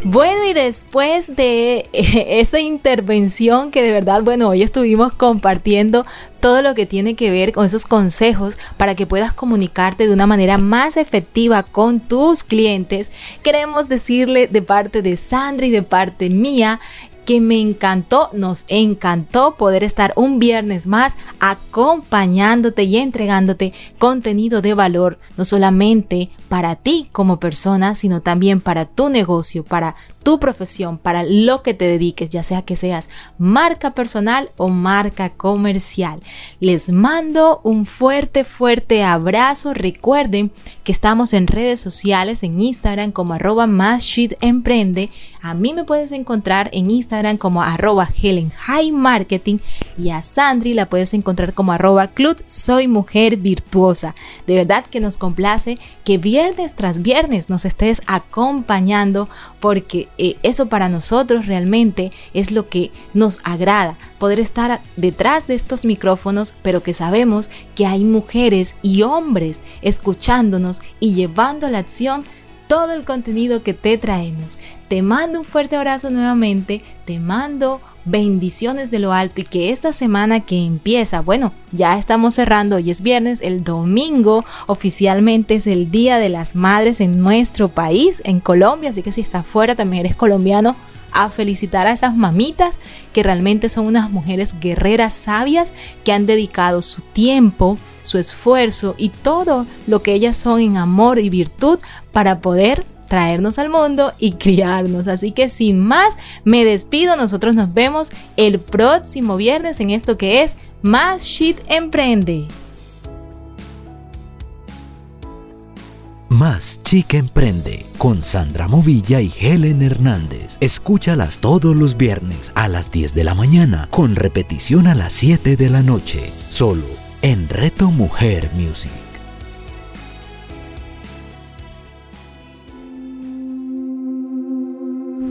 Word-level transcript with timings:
Bueno, 0.10 0.46
y 0.46 0.54
después 0.54 1.36
de 1.36 1.90
esta 1.92 2.62
intervención 2.62 3.72
que 3.72 3.84
de 3.84 3.92
verdad, 3.92 4.24
bueno, 4.24 4.48
hoy 4.48 4.64
estuvimos 4.64 5.12
compartiendo 5.12 6.06
todo 6.40 6.62
lo 6.62 6.76
que 6.76 6.86
tiene 6.86 7.16
que 7.16 7.30
ver 7.30 7.52
con 7.52 7.66
esos 7.66 7.86
consejos 7.86 8.58
para 8.78 8.96
que 8.96 9.06
puedas 9.06 9.34
comunicarte 9.34 10.08
de 10.08 10.14
una 10.14 10.26
manera 10.26 10.58
más 10.58 10.96
efectiva 10.96 11.62
con 11.62 12.00
tus 12.00 12.46
clientes, 12.46 13.12
queremos 13.44 13.90
decirle 13.90 14.48
de 14.48 14.62
parte 14.62 15.02
de 15.02 15.18
Sandra 15.18 15.66
y 15.66 15.72
de 15.72 15.84
parte 15.84 16.30
mía 16.30 16.80
que 17.28 17.42
me 17.42 17.60
encantó, 17.60 18.30
nos 18.32 18.64
encantó 18.70 19.56
poder 19.58 19.84
estar 19.84 20.14
un 20.16 20.40
viernes 20.40 20.88
más 20.88 21.18
acompañándote 21.42 22.84
y 22.84 22.96
entregándote 22.96 23.74
contenido 24.00 24.62
de 24.62 24.74
valor, 24.74 25.20
no 25.36 25.44
solamente 25.44 26.30
para 26.48 26.78
ti 26.78 27.10
como 27.12 27.38
persona, 27.38 27.96
sino 27.96 28.22
también 28.22 28.62
para 28.62 28.86
tu 28.86 29.10
negocio, 29.10 29.66
para 29.66 29.96
tu 30.28 30.42
profesión, 30.42 30.98
para 30.98 31.24
lo 31.24 31.64
que 31.64 31.74
te 31.74 31.86
dediques, 31.86 32.30
ya 32.30 32.44
sea 32.44 32.62
que 32.62 32.76
seas 32.76 33.08
marca 33.38 33.92
personal 33.92 34.50
o 34.58 34.68
marca 34.68 35.30
comercial. 35.30 36.20
Les 36.60 36.90
mando 36.90 37.62
un 37.64 37.86
fuerte, 37.86 38.44
fuerte 38.44 39.06
abrazo. 39.06 39.74
Recuerden 39.74 40.52
que 40.84 40.92
estamos 40.92 41.32
en 41.32 41.48
redes 41.48 41.80
sociales, 41.80 42.44
en 42.44 42.60
Instagram 42.60 43.14
como 43.14 43.36
arroba 43.36 43.70
emprende. 44.42 45.10
A 45.42 45.54
mí 45.54 45.74
me 45.74 45.86
puedes 45.86 46.12
encontrar 46.12 46.70
en 46.74 46.92
Instagram 46.92 47.38
como 47.38 47.64
arroba 47.64 48.10
Helen 48.22 48.50
High 48.50 48.92
Marketing 48.92 49.60
y 49.98 50.10
a 50.10 50.22
Sandri 50.22 50.74
la 50.74 50.90
puedes 50.90 51.14
encontrar 51.14 51.54
como 51.54 51.72
arroba 51.72 52.08
Clut 52.08 52.42
Soy 52.48 52.90
Mujer 52.90 53.38
Virtuosa. 53.38 54.14
De 54.46 54.56
verdad 54.56 54.84
que 54.86 55.00
nos 55.00 55.16
complace 55.16 55.78
que 56.04 56.18
viernes 56.18 56.76
tras 56.76 57.02
viernes 57.02 57.50
nos 57.50 57.64
estés 57.64 58.02
acompañando 58.08 59.30
porque 59.62 60.10
eh, 60.18 60.38
eso 60.44 60.68
para 60.68 60.90
nosotros 60.90 61.46
realmente 61.46 62.12
es 62.34 62.52
lo 62.52 62.70
que 62.70 62.92
nos 63.14 63.40
agrada, 63.44 63.98
poder 64.20 64.40
estar 64.40 64.82
detrás 64.96 65.48
de 65.48 65.56
estos 65.56 65.86
micrófonos, 65.86 66.54
pero 66.62 66.84
que 66.84 66.94
sabemos 66.94 67.50
que 67.76 67.86
hay 67.86 68.04
mujeres 68.04 68.76
y 68.82 69.04
hombres 69.04 69.62
escuchándonos 69.82 70.82
y 71.00 71.14
llevando 71.14 71.68
a 71.68 71.72
la 71.72 71.80
acción 71.80 72.24
todo 72.68 72.94
el 72.94 73.06
contenido 73.06 73.64
que 73.64 73.74
te 73.74 73.98
traemos. 73.98 74.58
Te 74.90 75.02
mando 75.02 75.40
un 75.40 75.46
fuerte 75.46 75.76
abrazo 75.76 76.10
nuevamente, 76.10 76.82
te 77.06 77.20
mando 77.20 77.82
bendiciones 78.08 78.90
de 78.92 79.00
lo 79.00 79.14
alto 79.14 79.42
y 79.42 79.44
que 79.44 79.72
esta 79.72 79.94
semana 79.94 80.40
que 80.40 80.58
empieza, 80.66 81.22
bueno, 81.22 81.54
ya 81.72 81.98
estamos 81.98 82.36
cerrando, 82.36 82.78
hoy 82.78 82.90
es 82.90 83.02
viernes, 83.02 83.42
el 83.42 83.64
domingo 83.64 84.46
oficialmente 84.66 85.56
es 85.56 85.68
el 85.68 85.92
Día 85.92 86.18
de 86.18 86.30
las 86.30 86.56
Madres 86.56 87.02
en 87.02 87.22
nuestro 87.22 87.70
país, 87.70 88.22
en 88.26 88.40
Colombia, 88.40 88.90
así 88.90 89.04
que 89.04 89.12
si 89.12 89.22
estás 89.22 89.46
fuera 89.46 89.76
también 89.76 90.06
eres 90.06 90.16
colombiano, 90.16 90.76
a 91.12 91.30
felicitar 91.30 91.88
a 91.88 91.94
esas 91.94 92.16
mamitas 92.16 92.78
que 93.14 93.24
realmente 93.24 93.70
son 93.70 93.88
unas 93.88 94.12
mujeres 94.12 94.60
guerreras 94.60 95.14
sabias 95.14 95.74
que 96.04 96.12
han 96.12 96.26
dedicado 96.26 96.82
su 96.82 97.02
tiempo, 97.02 97.78
su 98.04 98.18
esfuerzo 98.18 98.96
y 98.98 99.10
todo 99.10 99.66
lo 99.88 100.02
que 100.02 100.14
ellas 100.14 100.38
son 100.38 100.62
en 100.62 100.78
amor 100.78 101.20
y 101.20 101.30
virtud 101.30 101.80
para 102.12 102.40
poder 102.40 102.86
traernos 103.08 103.58
al 103.58 103.70
mundo 103.70 104.14
y 104.20 104.34
criarnos. 104.34 105.08
Así 105.08 105.32
que 105.32 105.50
sin 105.50 105.80
más, 105.80 106.16
me 106.44 106.66
despido. 106.66 107.16
Nosotros 107.16 107.56
nos 107.56 107.74
vemos 107.74 108.12
el 108.36 108.60
próximo 108.60 109.38
viernes 109.38 109.80
en 109.80 109.90
esto 109.90 110.18
que 110.18 110.44
es 110.44 110.58
Más 110.82 111.24
Shit 111.24 111.58
Emprende. 111.68 112.48
Más 116.30 116.82
Chica 116.84 117.18
Emprende 117.18 117.86
con 117.98 118.22
Sandra 118.22 118.68
Movilla 118.68 119.22
y 119.22 119.32
Helen 119.40 119.82
Hernández. 119.82 120.58
Escúchalas 120.60 121.40
todos 121.40 121.76
los 121.76 121.96
viernes 121.96 122.52
a 122.54 122.68
las 122.68 122.92
10 122.92 123.16
de 123.16 123.24
la 123.24 123.34
mañana 123.34 123.88
con 123.90 124.16
repetición 124.16 124.88
a 124.88 124.94
las 124.94 125.14
7 125.14 125.56
de 125.56 125.70
la 125.70 125.82
noche, 125.82 126.32
solo 126.50 126.86
en 127.22 127.48
Reto 127.50 127.90
Mujer 127.90 128.52
Music. 128.56 129.07